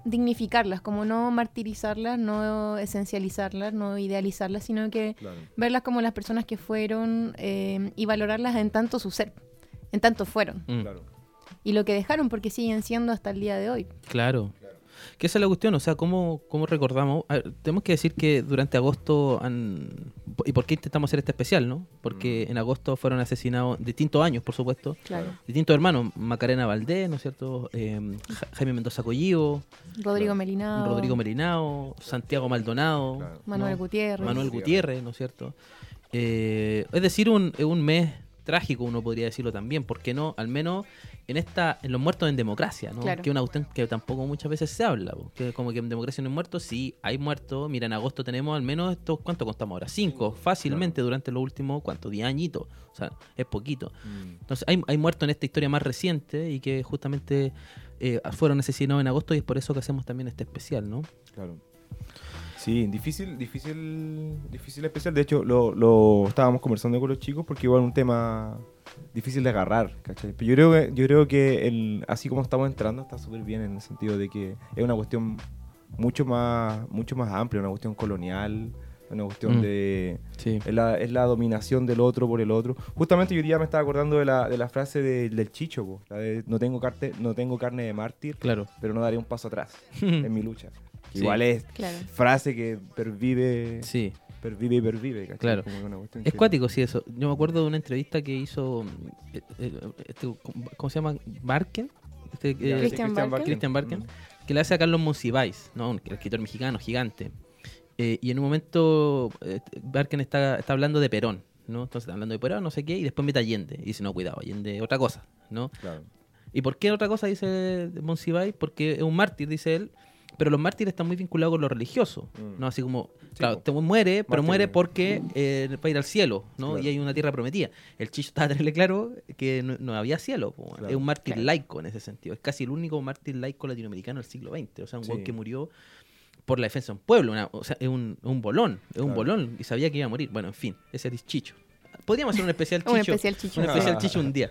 [0.04, 5.36] dignificarlas, como no martirizarlas, no esencializarlas, no idealizarlas, sino que Claro.
[5.56, 9.32] verlas como las personas que fueron em, y valorarlas en tanto su ser,
[9.92, 10.82] en tanto fueron, Mm.
[10.82, 11.02] Claro.
[11.64, 13.86] y lo que dejaron porque siguen siendo hasta el día de hoy.
[14.08, 14.52] Claro.
[15.18, 17.24] Que esa es la cuestión, o sea, ¿cómo, cómo recordamos?
[17.28, 20.12] Ver, tenemos que decir que durante agosto han
[20.44, 21.86] ¿Y por qué intentamos hacer este especial, no?
[22.02, 22.50] Porque Mm.
[22.50, 25.28] en agosto fueron asesinados distintos años, por supuesto, Claro.
[25.46, 27.70] distintos hermanos, Macarena Valdés, ¿no es cierto?
[27.72, 29.62] Eh, Ja- Jaime Mendoza Collivo,
[30.02, 30.34] Rodrigo.
[30.34, 30.86] Melinao.
[30.88, 33.40] Rodrigo Merinao, Santiago Maldonado, Claro.
[33.46, 33.78] Manuel ¿no?
[33.78, 34.26] Gutiérrez.
[34.26, 35.54] Manuel Gutiérrez, ¿no es cierto?
[36.12, 38.10] Eh, es decir, un, un mes
[38.46, 40.34] trágico, uno podría decirlo también, ¿por qué no?
[40.38, 40.86] Al menos
[41.28, 43.02] en esta en los muertos en democracia, ¿no?
[43.02, 43.20] Claro.
[43.20, 46.22] Que una cuestión que tampoco muchas veces se habla, po, que como que en democracia
[46.22, 49.76] no hay muertos, sí, hay muertos, mira, en agosto tenemos al menos estos, ¿cuánto contamos
[49.76, 49.88] ahora?
[49.88, 52.08] Cinco, fácilmente durante los últimos, ¿cuánto?
[52.08, 53.92] Diez añitos, o sea, es poquito.
[54.04, 54.30] Mm.
[54.40, 57.52] Entonces, hay, hay muertos en esta historia más reciente y que justamente
[58.00, 61.02] eh, fueron asesinados en agosto y es por eso que hacemos también este especial, ¿no?
[61.34, 61.58] Claro.
[62.66, 65.14] Sí, difícil, difícil, difícil especial.
[65.14, 68.58] De hecho, lo, lo estábamos conversando con los chicos porque igual un tema
[69.14, 70.32] difícil de agarrar, ¿cachai?
[70.36, 73.62] Pero yo creo que, yo creo que el, así como estamos entrando está súper bien
[73.62, 75.36] en el sentido de que es una cuestión
[75.96, 78.72] mucho más, mucho más amplia, una cuestión colonial,
[79.10, 79.62] una cuestión Mm.
[79.62, 80.18] de...
[80.36, 80.58] Sí.
[80.66, 82.74] Es la, es la dominación del otro por el otro.
[82.96, 86.02] Justamente yo día me estaba acordando de la, de la frase de- del Chicho, po,
[86.10, 88.66] la de no tengo, carte, no tengo carne de mártir, Claro.
[88.80, 90.70] pero no daré un paso atrás en mi lucha.
[91.16, 91.22] Sí.
[91.22, 91.96] Igual es Claro.
[92.12, 94.12] frase que pervive, Sí.
[94.42, 95.22] pervive y pervive.
[95.22, 95.38] ¿cachai?
[95.38, 95.64] Claro.
[95.64, 97.02] Como una cuestión Es que- cuático, sí, eso.
[97.06, 98.84] Yo me acuerdo de una entrevista que hizo.
[99.32, 99.72] eh, eh,
[100.06, 100.32] este,
[100.76, 101.16] ¿Cómo se llama?
[101.42, 101.90] Barken.
[102.32, 103.42] Este, eh, Christian Barken.
[103.44, 104.46] Christian Barken, Mm.
[104.46, 105.90] que le hace a Carlos Monsiváis, ¿no?
[105.90, 107.30] un escritor mexicano gigante.
[107.98, 111.84] Eh, y en un momento eh, Barken está, está hablando de Perón, ¿no?
[111.84, 113.76] Entonces está hablando de Perón, no sé qué, y después mete a Allende.
[113.80, 115.70] Y dice, no, cuidado, Allende, otra cosa, ¿no?
[115.80, 116.02] Claro.
[116.52, 118.52] ¿Y por qué otra cosa dice Monsiváis?
[118.52, 119.90] Porque es un mártir, dice él.
[120.38, 122.60] Pero los mártires están muy vinculados con lo religioso, Mm.
[122.60, 122.66] ¿no?
[122.66, 126.44] Así como, Sí, claro, te muere, pero muere porque eh, va a ir al cielo,
[126.58, 126.72] ¿no?
[126.72, 126.82] Claro.
[126.84, 127.70] Y hay una tierra prometida.
[127.98, 130.72] El Chicho estaba tenerle claro que no, no había cielo, po.
[130.72, 130.88] Claro.
[130.88, 131.46] es un mártir Claro.
[131.46, 132.34] laico en ese sentido.
[132.34, 134.80] Es casi el único mártir laico latinoamericano del siglo XX.
[134.82, 135.12] O sea, un Sí.
[135.24, 135.70] que murió
[136.44, 139.14] por la defensa de un pueblo, una- o sea, es un, un bolón, es un
[139.14, 140.28] bolón y sabía que iba a morir.
[140.30, 141.54] Bueno, en fin, ese es Chicho.
[142.04, 143.12] Podríamos hacer un especial Un Chicho.
[143.14, 143.60] especial chicho.
[143.60, 143.98] un especial.
[143.98, 144.50] Chicho un día.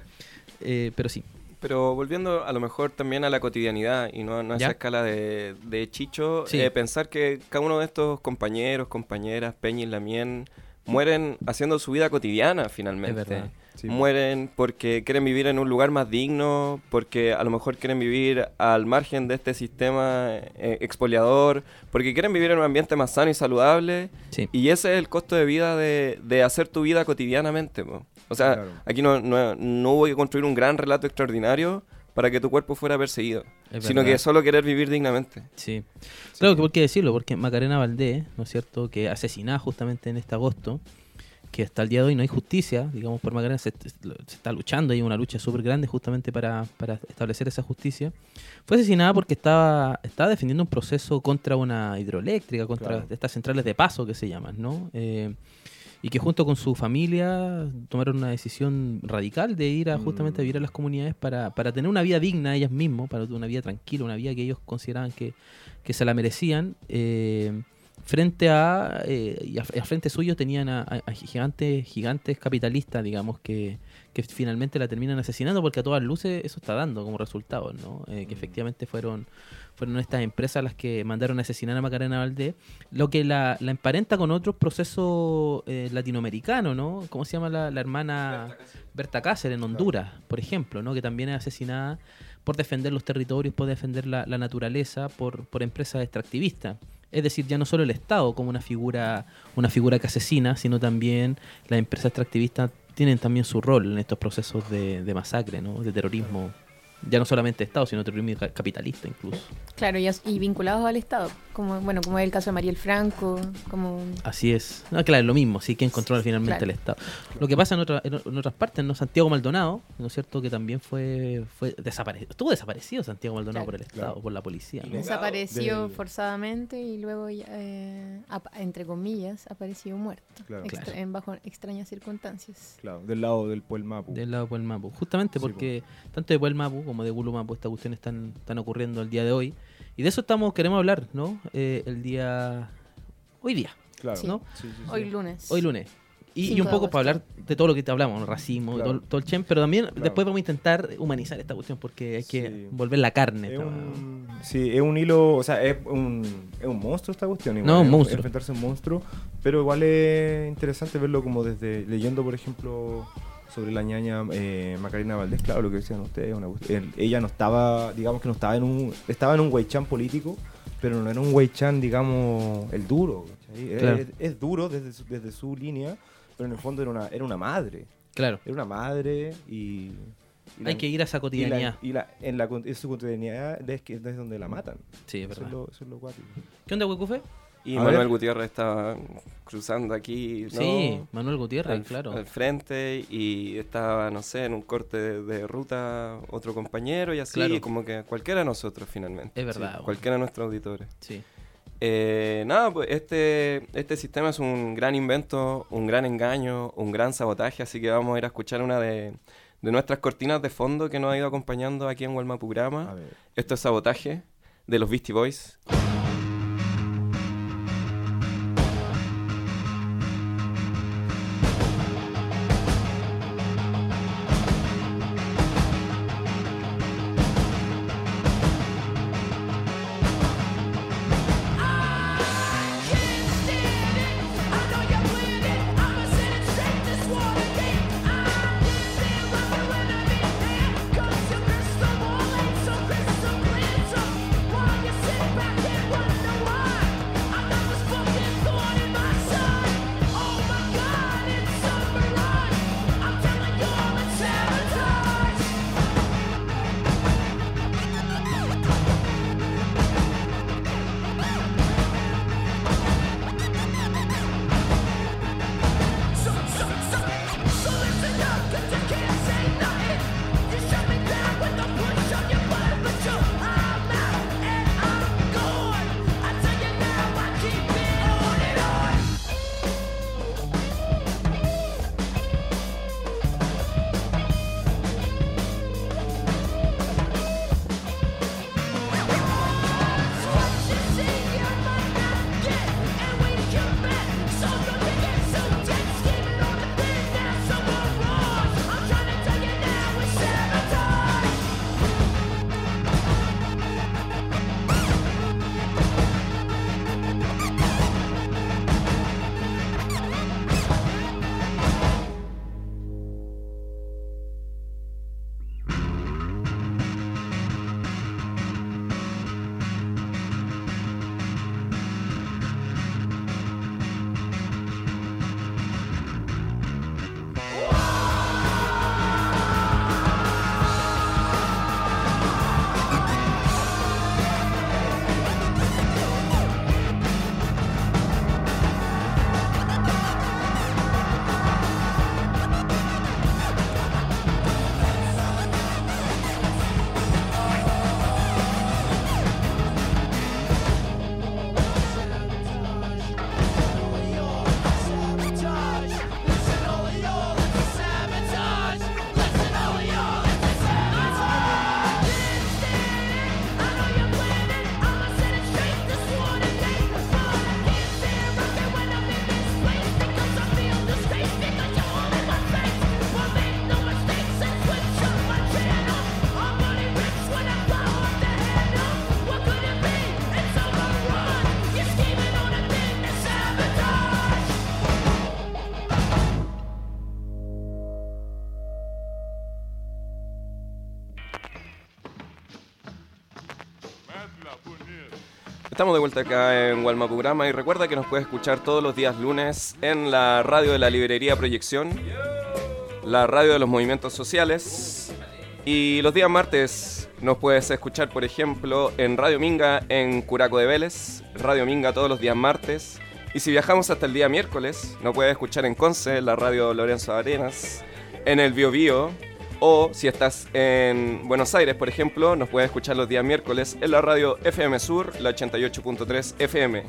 [0.62, 1.24] Eh, pero sí.
[1.68, 4.68] Pero volviendo a lo mejor también a la cotidianidad y no, no a ¿Ya?
[4.68, 6.62] esa escala de, de Chicho, Sí.
[6.62, 10.46] eh, pensar que cada uno de estos compañeros, compañeras, Peña y Lamien,
[10.86, 13.22] mueren haciendo su vida cotidiana finalmente.
[13.22, 13.50] Es verdad.
[13.76, 18.00] Sí, Mueren porque quieren vivir en un lugar más digno, porque a lo mejor quieren
[18.00, 23.12] vivir al margen de este sistema eh, expoliador, porque quieren vivir en un ambiente más
[23.14, 24.10] sano y saludable.
[24.30, 24.48] Sí.
[24.52, 27.84] Y ese es el costo de vida de, de hacer tu vida cotidianamente.
[27.84, 28.06] po.
[28.30, 28.70] O sea, Claro.
[28.86, 31.84] aquí no, no, no hubo que construir un gran relato extraordinario
[32.14, 34.14] para que tu cuerpo fuera perseguido, Es sino verdad.
[34.14, 35.44] que solo querer vivir dignamente.
[35.56, 35.84] Sí.
[36.40, 40.16] Claro que por qué decirlo, porque Macarena Valdés, ¿no es cierto?, que asesinada justamente en
[40.16, 40.80] este agosto,
[41.56, 44.52] que hasta el día de hoy no hay justicia, digamos, por Macarena se, se está
[44.52, 48.12] luchando, hay una lucha súper grande justamente para, para establecer esa justicia.
[48.66, 53.08] Fue asesinada porque estaba, estaba defendiendo un proceso contra una hidroeléctrica, contra Claro.
[53.10, 54.90] estas centrales de paso que se llaman, ¿no?
[54.92, 55.34] Eh,
[56.02, 60.44] y que junto con su familia tomaron una decisión radical de ir a justamente a
[60.44, 63.62] vivir a las comunidades para, para tener una vida digna ellas mismas, para una vida
[63.62, 65.34] tranquila, una vida que ellos consideraban que,
[65.86, 66.76] que se la merecían.
[66.90, 67.64] eh,
[68.06, 73.40] frente a, eh, y a, a frente suyo tenían a, a- gigantes, gigantes capitalistas, digamos,
[73.40, 73.80] que,
[74.14, 78.04] que finalmente la terminan asesinando porque a todas luces eso está dando como resultado, ¿no?
[78.08, 79.26] Eh, que efectivamente fueron,
[79.74, 82.54] fueron estas empresas las que mandaron a asesinar a Macarena Valdés,
[82.92, 87.04] lo que la, la emparenta con otros procesos eh, latinoamericanos, ¿no?
[87.10, 88.56] ¿Cómo se llama la, la hermana
[88.94, 90.94] Berta Cáceres en Honduras, por ejemplo, ¿no?
[90.94, 91.98] Que también es asesinada
[92.44, 96.78] por defender los territorios, por defender la, la naturaleza, por, por empresas extractivistas.
[97.16, 99.26] Es decir, ya no solo el Estado como una figura,
[99.56, 101.38] una figura que asesina, sino también
[101.70, 105.82] las empresas extractivistas tienen también su rol en estos procesos de, de masacre, ¿no?
[105.82, 106.52] de terrorismo.
[107.08, 109.38] Ya no solamente Estado, sino terrorismo ca- capitalista incluso.
[109.76, 111.30] Claro, y, y vinculados al Estado.
[111.54, 114.00] Como, bueno, como es el caso de Mariel Franco, como...
[114.24, 114.84] Así es.
[114.92, 116.66] No, claro, es lo mismo, sí, quien controla finalmente Claro.
[116.66, 116.98] el Estado.
[117.40, 118.94] Lo que pasa en, otra- en, otras partes, ¿no?
[118.96, 120.42] Santiago Maldonado, ¿no es cierto?
[120.42, 122.32] Que también fue, fue desaparecido.
[122.32, 123.66] Estuvo desaparecido Santiago Maldonado Claro.
[123.66, 124.22] por el Estado, Claro.
[124.22, 124.84] por la policía.
[124.92, 128.22] Desapareció del- forzadamente y luego, eh,
[128.60, 130.24] entre comillas, apareció muerto.
[130.48, 130.64] Claro.
[130.66, 131.00] extra- Claro.
[131.00, 132.78] En bajo extrañas circunstancias.
[132.82, 134.14] Claro, del lado del Puelmapu.
[134.14, 134.90] Del lado de Puelmapu.
[134.92, 139.10] Justamente Sí, porque tanto de Puelmapu como de Gulumapu estas cuestiones están, están ocurriendo el
[139.10, 139.54] día de hoy.
[139.98, 141.40] Y de eso estamos queremos hablar, ¿no?
[141.54, 142.70] Eh, el día...
[143.42, 143.70] Hoy día,
[144.02, 144.18] Claro.
[144.20, 144.28] Sí.
[144.28, 144.42] ¿no?
[144.56, 144.84] Sí, sí, sí.
[144.92, 145.52] Hoy lunes.
[145.52, 145.88] Hoy lunes.
[146.38, 148.92] Y, y un poco para hablar de todo lo que te hablamos, racismo, Claro.
[148.92, 150.02] todo, todo el chen, pero también Claro.
[150.02, 152.68] después vamos a intentar humanizar esta cuestión porque hay que Sí.
[152.72, 153.48] volver la carne.
[153.48, 156.24] Es esta- un, sí, es un hilo, o sea, es un,
[156.60, 157.56] es un monstruo esta cuestión.
[157.58, 158.18] Igual, No, un es monstruo.
[158.18, 159.02] Enfrentarse a un monstruo,
[159.42, 163.08] pero igual es interesante verlo como desde, leyendo, por ejemplo,
[163.56, 166.48] sobre la ñaña eh, Macarena Valdés, claro, lo que decían ustedes, una
[166.98, 170.38] ella no estaba, digamos que no estaba en un, estaba en un Weichan político,
[170.82, 173.26] pero no era un Weichan, digamos, el duro.
[173.80, 173.98] Claro.
[173.98, 175.96] Es, es duro desde su, desde su línea,
[176.38, 177.86] pero en el fondo era una, era una madre.
[178.14, 178.40] Claro.
[178.44, 179.92] Era una madre y...
[180.60, 181.76] y la- Hay que ir a esa y la- cotidianidad.
[181.82, 184.76] Y, la, en, la, en su cotidianidad es, que, es donde la matan.
[185.06, 185.52] Sí, es Eso es verdad.
[185.54, 186.00] lo, eso es lo.
[186.68, 187.22] ¿Qué onda, Huecufe?
[187.66, 188.08] Y A Manuel ver.
[188.08, 188.96] Gutiérrez estaba
[189.44, 190.60] cruzando aquí, ¿no?
[190.60, 192.12] Sí, Manuel Gutiérrez, al, claro.
[192.12, 197.20] al frente y estaba, no sé, en un corte de, de ruta otro compañero y
[197.20, 197.60] así, Claro.
[197.62, 199.40] como que cualquiera de nosotros finalmente.
[199.40, 200.88] Es verdad, Sí, cualquiera de nuestros auditores.
[201.00, 201.22] Sí.
[201.82, 207.14] Eh, nada, pues este, este sistema es un gran invento, un gran engaño, un gran
[207.14, 209.14] sabotaje, así que vamos a ir a escuchar una de,
[209.62, 212.96] de nuestras cortinas de fondo que nos ha ido acompañando aquí en Walmapurama.
[213.36, 214.22] Esto es Sabotaje
[214.68, 215.60] de los Beastie Boys.
[395.76, 399.20] Estamos de vuelta acá en Walmapurama y recuerda que nos puedes escuchar todos los días
[399.20, 401.90] lunes en la radio de la librería Proyección,
[403.04, 405.14] la radio de los movimientos sociales
[405.66, 410.66] y los días martes nos puedes escuchar, por ejemplo, en Radio Minga en Curaco de
[410.66, 413.02] Vélez, Radio Minga todos los días martes.
[413.34, 417.14] Y si viajamos hasta el día miércoles nos puedes escuchar en Conce, la radio Lorenzo
[417.14, 417.84] Arenas,
[418.24, 419.12] en el Bio Bio
[419.60, 423.92] o si estás en Buenos Aires, por ejemplo, nos puedes escuchar los días miércoles en
[423.92, 426.84] la radio FM Sur, la 88.3 FM.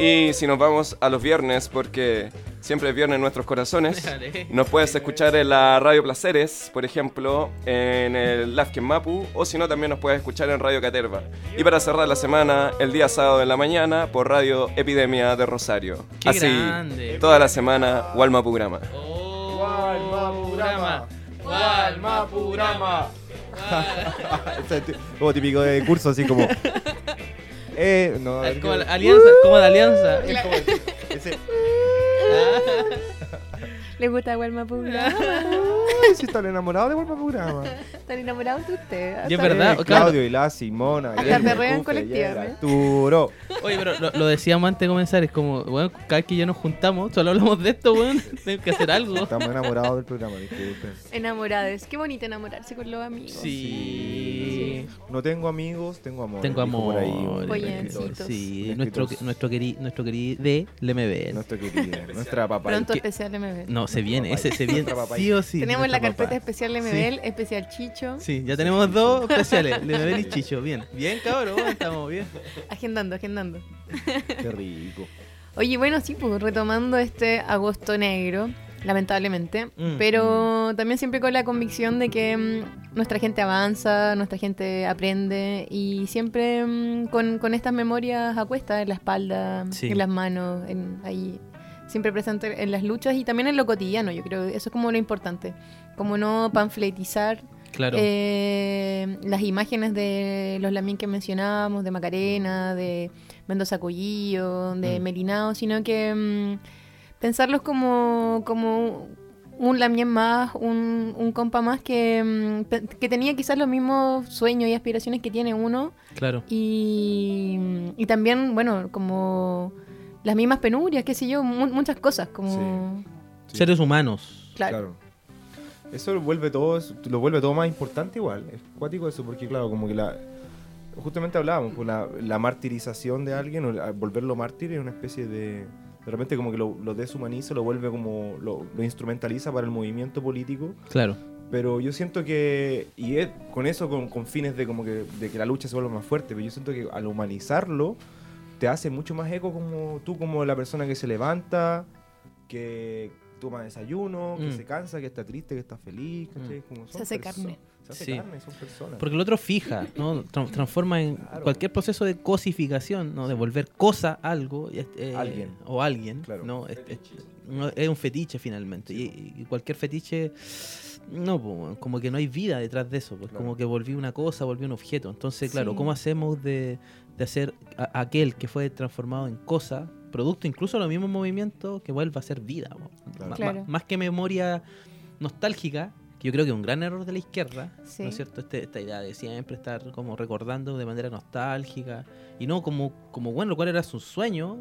[0.00, 4.02] Y si nos vamos a los viernes, porque siempre es viernes en nuestros corazones,
[4.50, 9.58] nos puedes escuchar en la radio Placeres, por ejemplo, en el Lafken Mapu, o si
[9.58, 11.22] no, también nos puedes escuchar en Radio Caterva.
[11.56, 15.46] Y para cerrar la semana, el día sábado en la mañana, por Radio Epidemia de
[15.46, 16.04] Rosario.
[16.20, 17.18] ¡Qué Así, grande!
[17.18, 18.80] toda la semana, Walmapurama.
[18.94, 20.38] Oh, Walmapurama.
[20.48, 21.17] Walmapurama.
[24.70, 26.46] Es tí- como típico de curso, así como.
[27.80, 30.18] Eh, no, ver, Como ¿qué- la alianza, como de alianza.
[30.26, 30.54] Es como
[31.10, 31.38] ese-
[34.00, 35.14] Le gusta Walma Pura.
[36.16, 37.64] Si están enamorados de buen programa.
[37.92, 39.28] Están enamorados de usted.
[39.28, 40.04] Y es verdad, Eh, claro.
[40.04, 41.10] Claudio y la Simona.
[41.12, 42.16] Hasta perrean Cufe, colectivamente.
[42.16, 43.32] Yera, Arturo.
[43.62, 46.46] Oye, pero lo, lo decíamos antes de comenzar, es como, bueno, cada vez que ya
[46.46, 49.16] nos juntamos, solo hablamos de esto, weón, tenemos que hacer algo.
[49.16, 50.92] Estamos enamorados del programa, disculpen.
[51.12, 51.86] Enamoradas.
[51.86, 53.32] Qué bonito enamorarse con los amigos.
[53.32, 54.37] Sí.
[55.10, 56.40] No tengo amigos, tengo amor.
[56.40, 57.02] Tengo dijo por amor.
[57.02, 58.02] ahí un Pollencitos.
[58.04, 58.26] escritor.
[58.26, 61.34] Sí, Un nuestro, nuestro querido, nuestro querido de LMB.
[61.34, 62.68] Nuestro querido, nuestra papá.
[62.68, 63.72] Pronto especial MBL.
[63.72, 65.60] No, se viene, ese se viene sí o sí.
[65.60, 66.36] Tenemos la carpeta papá.
[66.36, 68.16] especial MBL, especial Chicho.
[68.20, 70.60] Sí, ya tenemos dos especiales, LMB y Chicho.
[70.62, 72.26] Bien, bien, cabrón, estamos bien.
[72.68, 73.60] Agendando, agendando.
[74.26, 75.06] Qué rico.
[75.56, 78.48] Oye, bueno, sí, pues retomando este agosto negro,
[78.84, 79.96] lamentablemente, Mm.
[79.98, 85.66] pero también siempre con la convicción de que mm, nuestra gente avanza, nuestra gente aprende
[85.70, 89.88] y siempre mm, con, con estas memorias a cuesta en la espalda, Sí.
[89.88, 91.40] en las manos, en, ahí,
[91.86, 94.92] siempre presente en las luchas y también en lo cotidiano, yo creo, eso es como
[94.92, 95.54] lo importante,
[95.96, 97.40] como no panfletizar
[97.72, 97.96] Claro.
[98.00, 103.10] eh, las imágenes de los lamín que mencionábamos, de Macarena, de
[103.46, 105.02] Mendoza Collillo, de Mm.
[105.02, 106.58] Melinao, sino que mm,
[107.20, 109.08] pensarlos como, como
[109.58, 114.68] un lamien más, un, un compa más que, mm, que tenía quizás los mismos sueños
[114.70, 116.42] y aspiraciones que tiene uno claro.
[116.48, 117.58] y,
[117.96, 119.72] y también, bueno, como
[120.22, 123.02] las mismas penurias, qué sé yo, mu- muchas cosas, como...
[123.48, 123.56] Sí.
[123.56, 124.52] Seres humanos.
[124.54, 124.94] Claro.
[125.90, 128.44] Eso lo vuelve todo, lo vuelve todo más importante igual.
[128.52, 130.14] Es cuático eso, porque claro, como que la.
[131.02, 135.26] Justamente hablábamos, pues la, la martirización de alguien, o la- volverlo mártir es una especie
[135.26, 135.64] de.
[136.08, 138.36] De repente como que lo, lo deshumaniza, lo vuelve como.
[138.40, 140.72] Lo, lo instrumentaliza para el movimiento político.
[140.88, 141.16] Claro.
[141.50, 142.86] Pero yo siento que.
[142.96, 145.74] Y es con eso, con, con fines de como que, de que la lucha se
[145.74, 146.28] vuelva más fuerte.
[146.34, 147.96] Pero yo siento que al humanizarlo,
[148.58, 151.84] te hace mucho más eco como tú, como la persona que se levanta,
[152.48, 154.52] que toma desayuno, que Mm.
[154.52, 156.28] se cansa, que está triste, que está feliz.
[156.32, 157.58] son Se hace carne.
[157.88, 158.16] Se hace Sí.
[158.18, 158.98] carne, son personas.
[158.98, 160.22] Porque el otro fija, ¿no?
[160.24, 161.42] Tra- transforma en Claro.
[161.42, 163.28] cualquier proceso de cosificación, ¿no?
[163.28, 164.70] De volver cosa algo.
[164.72, 165.50] y es- eh, Alguien.
[165.66, 166.44] O alguien, Claro.
[166.44, 166.66] ¿no?
[166.66, 166.98] Es, es-
[167.48, 168.92] no, es un fetiche finalmente.
[168.92, 170.32] Y, y cualquier fetiche,
[171.10, 173.16] no, como que no hay vida detrás de eso.
[173.16, 173.44] Pues Claro.
[173.44, 175.08] como que volví una cosa, volví un objeto.
[175.10, 175.76] Entonces, claro, Sí.
[175.76, 176.78] ¿cómo hacemos de,
[177.16, 181.80] de hacer a- aquel que fue transformado en cosa, producto incluso de los mismos movimientos,
[181.82, 182.76] que vuelva a ser vida?
[183.34, 183.64] Claro.
[183.66, 184.62] Más que memoria
[185.20, 188.02] nostálgica, que yo creo que es un gran error de la izquierda, Sí.
[188.02, 188.40] ¿no es cierto?
[188.40, 192.04] Este- esta idea de siempre estar como recordando de manera nostálgica
[192.38, 194.58] y no como, como bueno, cuál era su sueño,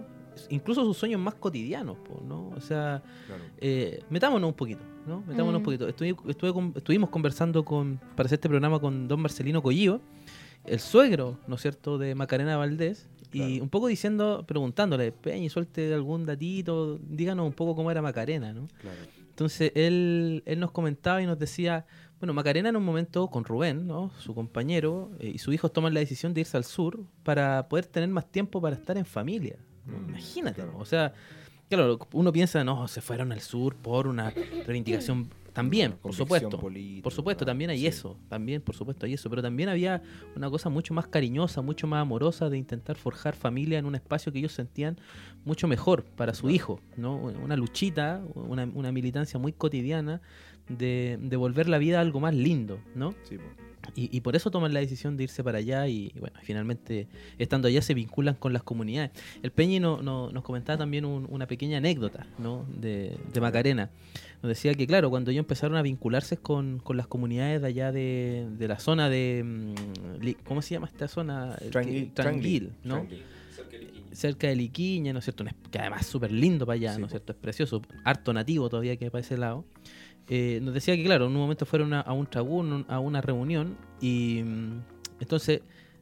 [0.49, 1.97] incluso sus sueños más cotidianos,
[2.27, 2.49] ¿no?
[2.55, 3.43] O sea, Claro.
[3.59, 5.21] eh, metámonos un poquito, ¿no?
[5.21, 5.65] Metámonos un Mm.
[5.65, 5.87] poquito.
[5.87, 9.99] Estuve, estuve con- estuvimos conversando con, para hacer este programa con don Marcelino Collío,
[10.65, 13.63] el suegro, ¿no es cierto?, de Macarena Valdés, y Claro.
[13.63, 18.67] un poco diciendo, preguntándole, Peña, suelte algún datito, díganos un poco cómo era Macarena, ¿no?
[18.81, 18.97] Claro.
[19.37, 21.85] Entonces él, él nos comentaba y nos decía,
[22.19, 24.09] bueno, Macarena en un momento con Rubén, ¿no?
[24.17, 27.85] su compañero, eh, y sus hijos toman la decisión de irse al sur para poder
[27.85, 29.57] tener más tiempo para estar en familia.
[29.85, 30.79] Mm, Imagínate, claro.
[30.79, 31.13] o sea,
[31.69, 34.31] claro, uno piensa, no, se fueron al sur por una
[34.65, 36.59] reivindicación también, por supuesto.
[36.59, 37.87] política, Por supuesto, también hay sí.
[37.87, 40.03] eso, también, por supuesto, hay eso, pero también había
[40.35, 44.31] una cosa mucho más cariñosa, mucho más amorosa de intentar forjar familia en un espacio
[44.31, 44.99] que ellos sentían
[45.45, 47.15] mucho mejor para su hijo, ¿no?
[47.17, 50.21] Una luchita, una, una militancia muy cotidiana
[50.69, 53.13] de, de volver la vida algo más lindo, ¿no?
[53.23, 53.37] Sí.
[53.95, 57.07] Y, y por eso toman la decisión de irse para allá y, bueno, finalmente
[57.39, 59.11] estando allá se vinculan con las comunidades.
[59.41, 62.65] El Peñi no- no- nos comentaba también un- una pequeña anécdota ¿no?
[62.75, 63.89] de, de Macarena.
[64.43, 67.91] Nos decía que, claro, cuando ellos empezaron a vincularse con, con las comunidades de allá
[67.93, 69.43] de, de la zona de...
[69.45, 71.57] mm, ¿Cómo se llama esta zona?
[71.71, 72.95] Tranguil, ¿no?
[72.95, 73.23] Tranguil.
[74.11, 75.45] cerca de Liquiña, ¿no es cierto?
[75.71, 77.31] Que además es súper lindo para allá, Sí, ¿no es cierto?
[77.33, 79.63] Es precioso, harto nativo todavía que para ese lado.
[80.29, 83.21] Eh, nos decía que, claro, en un momento fueron a, a un tragún, a una
[83.21, 84.81] reunión, y mm,
[85.21, 85.61] entonces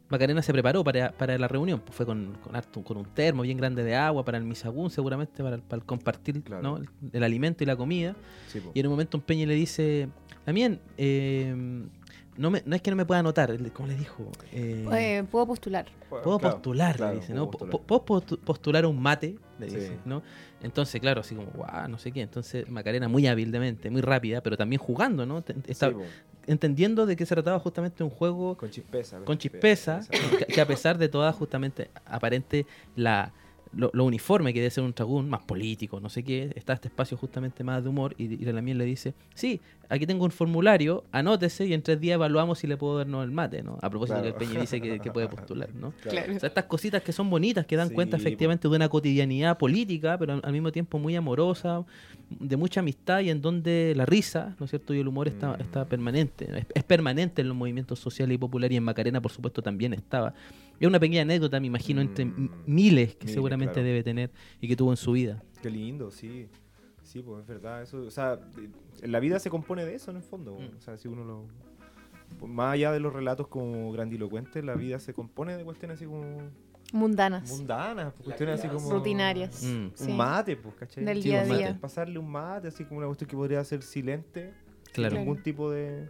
[0.10, 1.82] Macarena se preparó para, para la reunión.
[1.82, 2.38] Pues fue con,
[2.84, 6.42] con, un termo bien grande de agua para el misagún, seguramente para, para el compartir
[6.44, 6.62] Claro.
[6.62, 6.78] ¿no?
[6.78, 8.16] el, el alimento y la comida.
[8.48, 8.62] Sí.
[8.74, 10.10] Y en un momento un Peña le dice,
[10.44, 10.80] también,
[12.38, 14.32] no, me- no es que no me pueda anotar, ¿cómo le dijo?
[14.52, 15.86] Eh, Eh, puedo postular.
[16.10, 17.50] Puedo Claro, postular, claro, le dice, ¿no?
[17.50, 17.80] Postular.
[17.86, 19.36] ¿Puedo postu- postular un mate?
[19.60, 19.76] Le Sí.
[19.76, 20.22] dice, ¿no?
[20.62, 22.22] Entonces, claro, así como, guau, no sé qué.
[22.22, 25.44] Entonces, Macarena muy hábilmente, muy rápida, pero también jugando, ¿no?
[25.68, 25.96] Está Sí,
[26.48, 29.20] entendiendo de que se trataba justamente de un juego Con chispeza.
[29.22, 30.02] con chispeza,
[30.38, 32.66] que, que a pesar de toda justamente aparente
[32.96, 33.32] la
[33.76, 36.88] lo, lo uniforme que debe ser un tragún, más político, no sé qué, está este
[36.88, 39.60] espacio justamente más de humor y, y la miel le dice, sí,
[39.90, 43.32] aquí tengo un formulario, anótese y en tres días evaluamos si le puedo darnos el
[43.32, 43.78] mate, ¿no?
[43.82, 44.38] A propósito Claro.
[44.38, 45.94] que el Peña dice que, que puede postular, ¿no?
[46.02, 46.36] Claro.
[46.36, 49.58] O sea, estas cositas que son bonitas, que dan Sí, cuenta efectivamente de una cotidianidad
[49.58, 51.84] política, pero al- al mismo tiempo muy amorosa,
[52.30, 54.94] de mucha amistad y en donde la risa, ¿no es cierto?
[54.94, 55.62] Y el humor está, Mm.
[55.62, 59.32] está permanente, es, es permanente en los movimientos sociales y populares y en Macarena, por
[59.32, 60.34] supuesto, también estaba.
[60.80, 62.50] Es una pequeña anécdota, me imagino, entre Mm.
[62.66, 63.88] miles que Miles, seguramente claro.
[63.88, 65.42] debe tener y que tuvo en su vida.
[65.62, 66.48] Qué lindo, sí.
[67.04, 67.82] Sí, pues es verdad.
[67.84, 68.40] Eso, o sea,
[69.02, 70.58] eh, la vida se compone de eso en el fondo.
[70.60, 70.78] Mm.
[70.78, 71.46] O sea, si uno lo.
[72.40, 76.06] pues, Más allá de los relatos como grandilocuentes, la vida se compone de cuestiones así
[76.06, 76.24] como
[76.92, 77.50] Mundanas.
[77.50, 78.90] mundanas, pues, cuestiones así como.
[78.92, 79.64] Rutinarias.
[79.64, 79.68] Mm.
[79.86, 80.12] Un Sí.
[80.12, 81.06] mate, pues, ¿cachai?
[81.06, 81.60] Del Sí, día a un mate.
[81.62, 81.78] día.
[81.80, 84.52] Pasarle un mate, así como una cuestión que podría ser silente,
[84.94, 85.12] Claro.
[85.16, 86.10] sin ningún tipo de.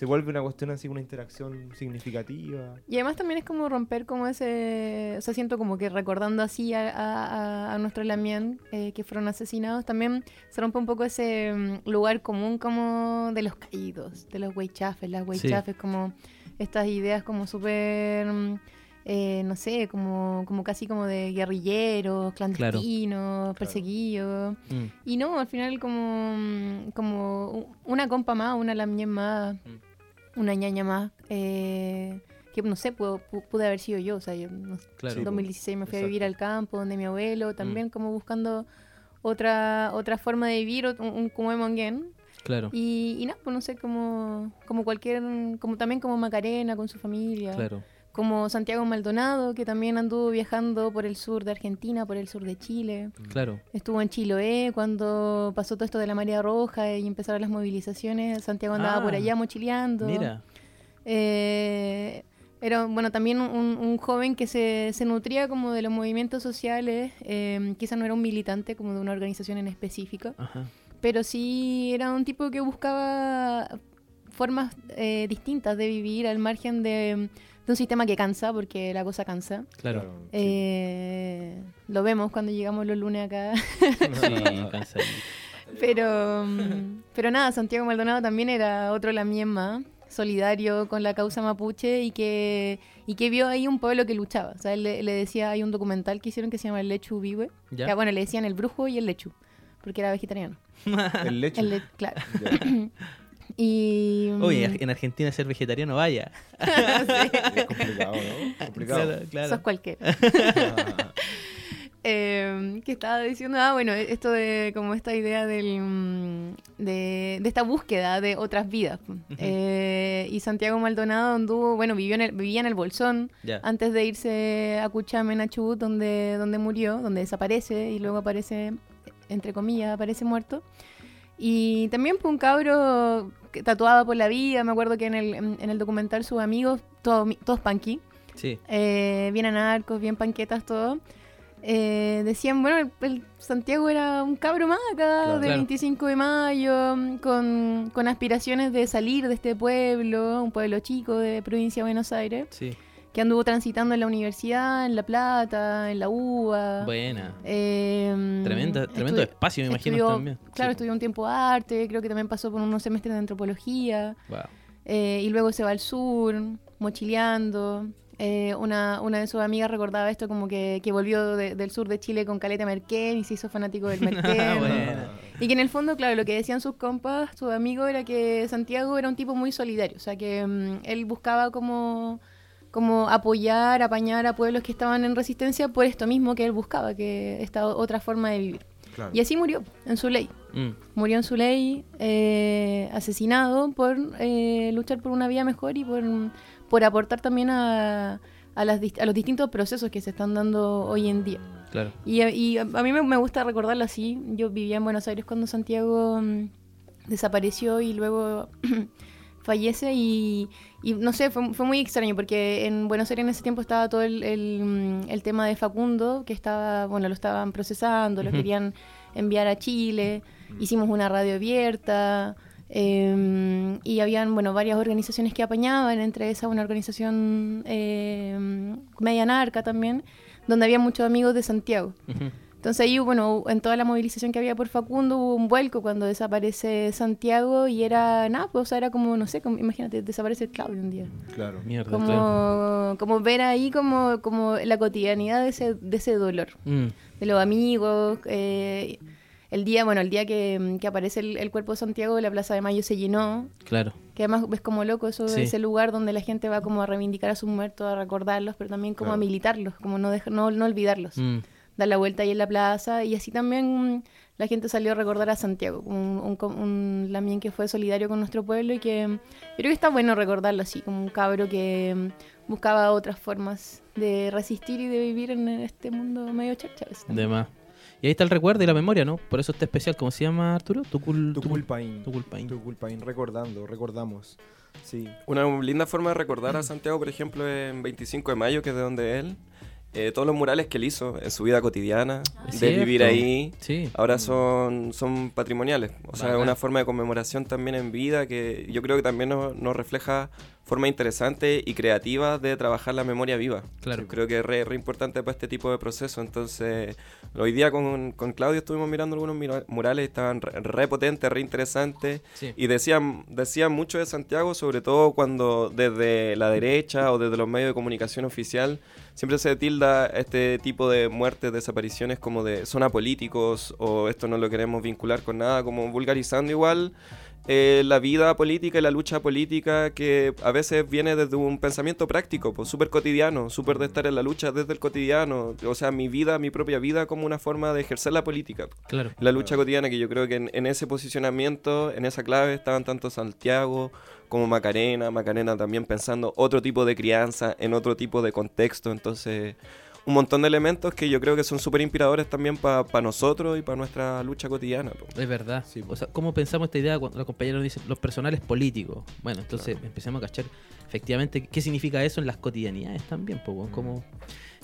[0.00, 2.74] Se vuelve una cuestión así, una interacción significativa.
[2.88, 6.72] Y además también es como romper como ese, o sea, siento como que recordando así
[6.72, 11.90] a, a- a- Lamien eh, que fueron asesinados, también se rompe un poco ese mm,
[11.90, 16.14] lugar común como de los caídos, de los weichafes, las weichafes, como
[16.58, 18.58] estas ideas como súper, mm,
[19.04, 24.56] eh, no sé, como, como casi como de guerrilleros, clandestinos, perseguidos.
[24.70, 24.84] Mm.
[25.04, 29.56] Y no, al final como, como una compa más, una lamien más,
[30.40, 32.20] una ñaña más, eh,
[32.54, 34.16] que no sé, pudo, pu- pude haber sido yo.
[34.16, 35.18] O sea, yo no Claro.
[35.18, 37.90] En po, 2016 me fui a vivir al campo, donde mi abuelo, también Mm.
[37.90, 38.66] como buscando
[39.22, 42.12] otra otra forma de vivir, un, un como Emongen.
[42.42, 45.22] Claro, Y, y nada, pues no sé, como, como cualquier,
[45.58, 47.82] como también como Macarena con su familia, claro.
[48.12, 52.42] Como Santiago Maldonado, que también anduvo viajando por el sur de Argentina, por el sur
[52.44, 53.10] de Chile.
[53.28, 53.60] Claro.
[53.72, 58.42] Estuvo en Chiloé cuando pasó todo esto de la marea roja y empezaron las movilizaciones.
[58.44, 60.06] Santiago andaba Ah, por allá mochileando.
[60.06, 60.42] Mira,
[61.04, 62.24] Eh,
[62.60, 67.12] era, bueno, también un, un joven que se, se nutría como de los movimientos sociales.
[67.22, 70.64] eh, quizá no era un militante como de una organización en específica, ajá.
[71.00, 73.78] pero sí era un tipo que buscaba
[74.30, 77.28] formas eh, distintas de vivir al margen de,
[77.70, 79.64] de un sistema que cansa, porque la cosa cansa.
[79.80, 80.02] Claro.
[80.24, 80.28] sí.
[80.32, 83.52] Eh, lo vemos cuando llegamos los lunes acá.
[83.56, 85.08] Sí, cansadito.
[85.78, 92.02] Pero, mm, pero nada, Santiago Maldonado también era otro Lamiema, solidario con la causa mapuche
[92.02, 94.52] y que, y que vio ahí un pueblo que luchaba.
[94.52, 96.88] O sea, él le, le decía, hay un documental que hicieron que se llama El
[96.88, 97.50] Lechu Vive.
[97.70, 97.86] ¿Ya?
[97.86, 99.30] Que, bueno, le decían el brujo y el lechu,
[99.82, 100.56] porque era vegetariano.
[101.24, 101.60] El leche.
[101.60, 102.20] El le- claro.
[103.56, 104.30] Y...
[104.32, 106.30] mm, Oye, en Argentina ser vegetariano, vaya.
[107.54, 108.66] Es complicado, ¿no?
[108.66, 109.06] Complicado.
[109.06, 109.48] Claro, claro.
[109.48, 110.16] Sos cualquiera.
[112.02, 117.48] Eh, que estaba diciendo, ah, bueno, esto de como esta idea del, mm, de, de
[117.48, 118.98] esta búsqueda de otras vidas.
[119.36, 123.30] Eh, y Santiago Maldonado anduvo, bueno, vivió en el, vivía en el Bolsón
[123.62, 128.72] antes de irse a Cuchamen, a Chubut, donde, donde murió, donde desaparece y luego aparece,
[129.28, 130.62] entre comillas, aparece muerto.
[131.36, 133.30] Y también fue un cabro
[133.64, 137.26] tatuado por la vida, me acuerdo que en el, en, el documental sus amigos, todos,
[137.26, 138.00] mi- todos punky,
[138.34, 138.58] Sí.
[138.68, 140.98] eh, bien anarcos, bien panquetas, todo.
[141.62, 145.34] Eh, decían, bueno, el, el Santiago era un cabro más acá, Claro.
[145.40, 145.56] de Claro.
[145.58, 151.42] 25 de mayo, con, con aspiraciones de salir de este pueblo, un pueblo chico de
[151.42, 152.70] provincia de Buenos Aires, Sí.
[153.12, 156.84] Que anduvo transitando en la universidad, en La Plata, en la UBA.
[156.84, 157.34] Buena.
[157.44, 160.38] Eh, Tremendo, tremendo espacio, me imagino estudió- también.
[160.54, 160.72] Claro, Sí.
[160.72, 164.16] estudió un tiempo arte, creo que también pasó por unos semestres de antropología.
[164.28, 164.38] Wow.
[164.84, 166.34] Eh, y luego se va al sur,
[166.78, 167.86] mochileando.
[168.22, 171.88] Eh, una, una de sus amigas recordaba esto como que, que volvió de- del sur
[171.88, 174.58] de Chile con Caleta Merquén y se hizo fanático del Merquén.
[174.58, 175.10] Buena.
[175.40, 178.46] Y que en el fondo, claro, lo que decían sus compas, sus amigos, era que
[178.48, 179.96] Santiago era un tipo muy solidario.
[179.96, 182.20] O sea, que mm, él buscaba como,
[182.70, 186.94] como apoyar, apañar a pueblos que estaban en resistencia por esto mismo que él buscaba,
[186.94, 188.66] que esta otra forma de vivir.
[188.94, 189.10] Claro.
[189.14, 190.70] Y así murió, en su ley Mm.
[190.96, 196.02] murió en su ley, eh, asesinado por eh, luchar por una vida mejor y por,
[196.68, 198.20] por aportar también a,
[198.56, 201.38] a, las dist- a los distintos procesos que se están dando hoy en día.
[201.70, 201.92] Claro.
[202.04, 204.20] Y, a- y a, a mí me, me gusta recordarlo así.
[204.34, 206.48] Yo vivía en Buenos Aires cuando Santiago mm,
[207.06, 208.48] desapareció y luego
[209.50, 210.48] fallece y,
[210.82, 213.88] y no sé, fue, fue muy extraño porque en Buenos Aires en ese tiempo estaba
[213.88, 218.30] todo el, el, mm, el tema de Facundo, que estaba, bueno, lo estaban procesando, lo
[218.30, 218.74] querían
[219.14, 220.22] enviar a Chile,
[220.60, 222.36] hicimos una radio abierta.
[222.68, 228.38] eh, y habían, bueno, varias organizaciones que apañaban, entre esas una organización eh,
[229.00, 230.04] media narca también,
[230.46, 231.92] donde había muchos amigos de Santiago.
[232.60, 236.04] Entonces ahí, bueno, en toda la movilización que había por Facundo hubo un vuelco cuando
[236.04, 240.50] desaparece Santiago y era nada, pues o sea, era como, no sé, como, imagínate, desaparece
[240.50, 241.06] Claudio un día.
[241.34, 241.60] Claro.
[241.64, 242.96] Mierda, Como, claro.
[242.98, 246.88] como ver ahí como, como la cotidianidad de ese, de ese dolor, Mm,
[247.18, 248.18] de los amigos.
[248.26, 248.98] eh,
[249.50, 252.52] el día, bueno, el día que, que aparece el, el cuerpo de Santiago, la Plaza
[252.54, 253.48] de Mayo se llenó.
[253.64, 253.94] claro.
[254.14, 255.40] Que además ves como loco eso Sí.
[255.42, 258.68] ese lugar donde la gente va como a reivindicar a sus muertos, a recordarlos, pero
[258.68, 261.16] también como a militarlos, como no, dejar, no, no olvidarlos.
[261.16, 261.38] Mm,
[261.76, 264.02] Dar la vuelta ahí en la plaza y así también mm,
[264.38, 268.18] la gente salió a recordar a Santiago, un, un, un Lamien que fue solidario con
[268.18, 269.18] nuestro pueblo y que
[269.56, 274.30] creo que está bueno recordarlo así, como un cabro que mm, buscaba otras formas de
[274.32, 277.04] resistir y de vivir en este mundo medio veces.
[277.08, 277.48] de más.
[278.02, 279.18] Y ahí está el recuerdo y la memoria, ¿no?
[279.18, 279.94] Por eso está especial.
[279.94, 280.82] ¿Cómo se llama, Arturo?
[280.82, 281.34] Tucul...
[281.34, 282.02] Tuculpaín.
[282.02, 282.48] Tuculpaín.
[282.48, 284.38] Tuculpaín, recordando, recordamos.
[284.82, 285.06] Sí.
[285.26, 288.76] Una linda forma de recordar a Santiago, por ejemplo, en 25 de mayo, que es
[288.76, 289.36] de donde él.
[289.92, 292.78] Eh, todos los murales que él hizo en su vida cotidiana, de Cierto.
[292.80, 293.90] vivir ahí, Sí.
[293.94, 295.90] ahora son, son patrimoniales.
[296.06, 299.30] O sea, es una forma de conmemoración también en vida que yo creo que también
[299.30, 300.30] nos, nos refleja
[300.70, 303.64] forma interesante y creativa de trabajar la memoria viva.
[303.80, 304.02] Claro.
[304.02, 306.20] Yo creo que es re, re importante para este tipo de proceso.
[306.20, 306.96] Entonces,
[307.34, 312.20] hoy día con, con Claudio estuvimos mirando algunos murales, estaban re, re potentes, re interesantes.
[312.34, 312.54] Sí.
[312.56, 317.48] Y decían, decían mucho de Santiago, sobre todo cuando desde la derecha o desde los
[317.48, 318.78] medios de comunicación oficial
[319.14, 324.38] siempre se tilda este tipo de muertes, desapariciones como de zona políticos o esto no
[324.38, 326.92] lo queremos vincular con nada, como vulgarizando igual
[327.46, 332.06] eh, la vida política y la lucha política que a veces viene desde un pensamiento
[332.06, 335.90] práctico, pues súper cotidiano, súper de estar en la lucha desde el cotidiano, o sea,
[335.90, 338.68] mi vida, mi propia vida como una forma de ejercer la política.
[338.88, 339.10] Claro.
[339.20, 342.84] La lucha cotidiana, que yo creo que en, en ese posicionamiento, en esa clave, estaban
[342.84, 343.90] tanto Santiago
[344.28, 349.56] como Macarena, Macarena también pensando otro tipo de crianza, en otro tipo de contexto, entonces
[350.06, 353.62] un montón de elementos que yo creo que son súper inspiradores también para nosotros y
[353.62, 354.90] para nuestra lucha cotidiana.
[354.90, 355.06] po.
[355.20, 355.64] Es verdad.
[355.66, 359.04] Sí, o sea, ¿cómo pensamos esta idea cuando los compañeros dicen los personales políticos?
[359.22, 360.44] Bueno, entonces empecemos a cachar
[360.86, 364.04] efectivamente qué significa eso en las cotidianidades también, pues, weón, como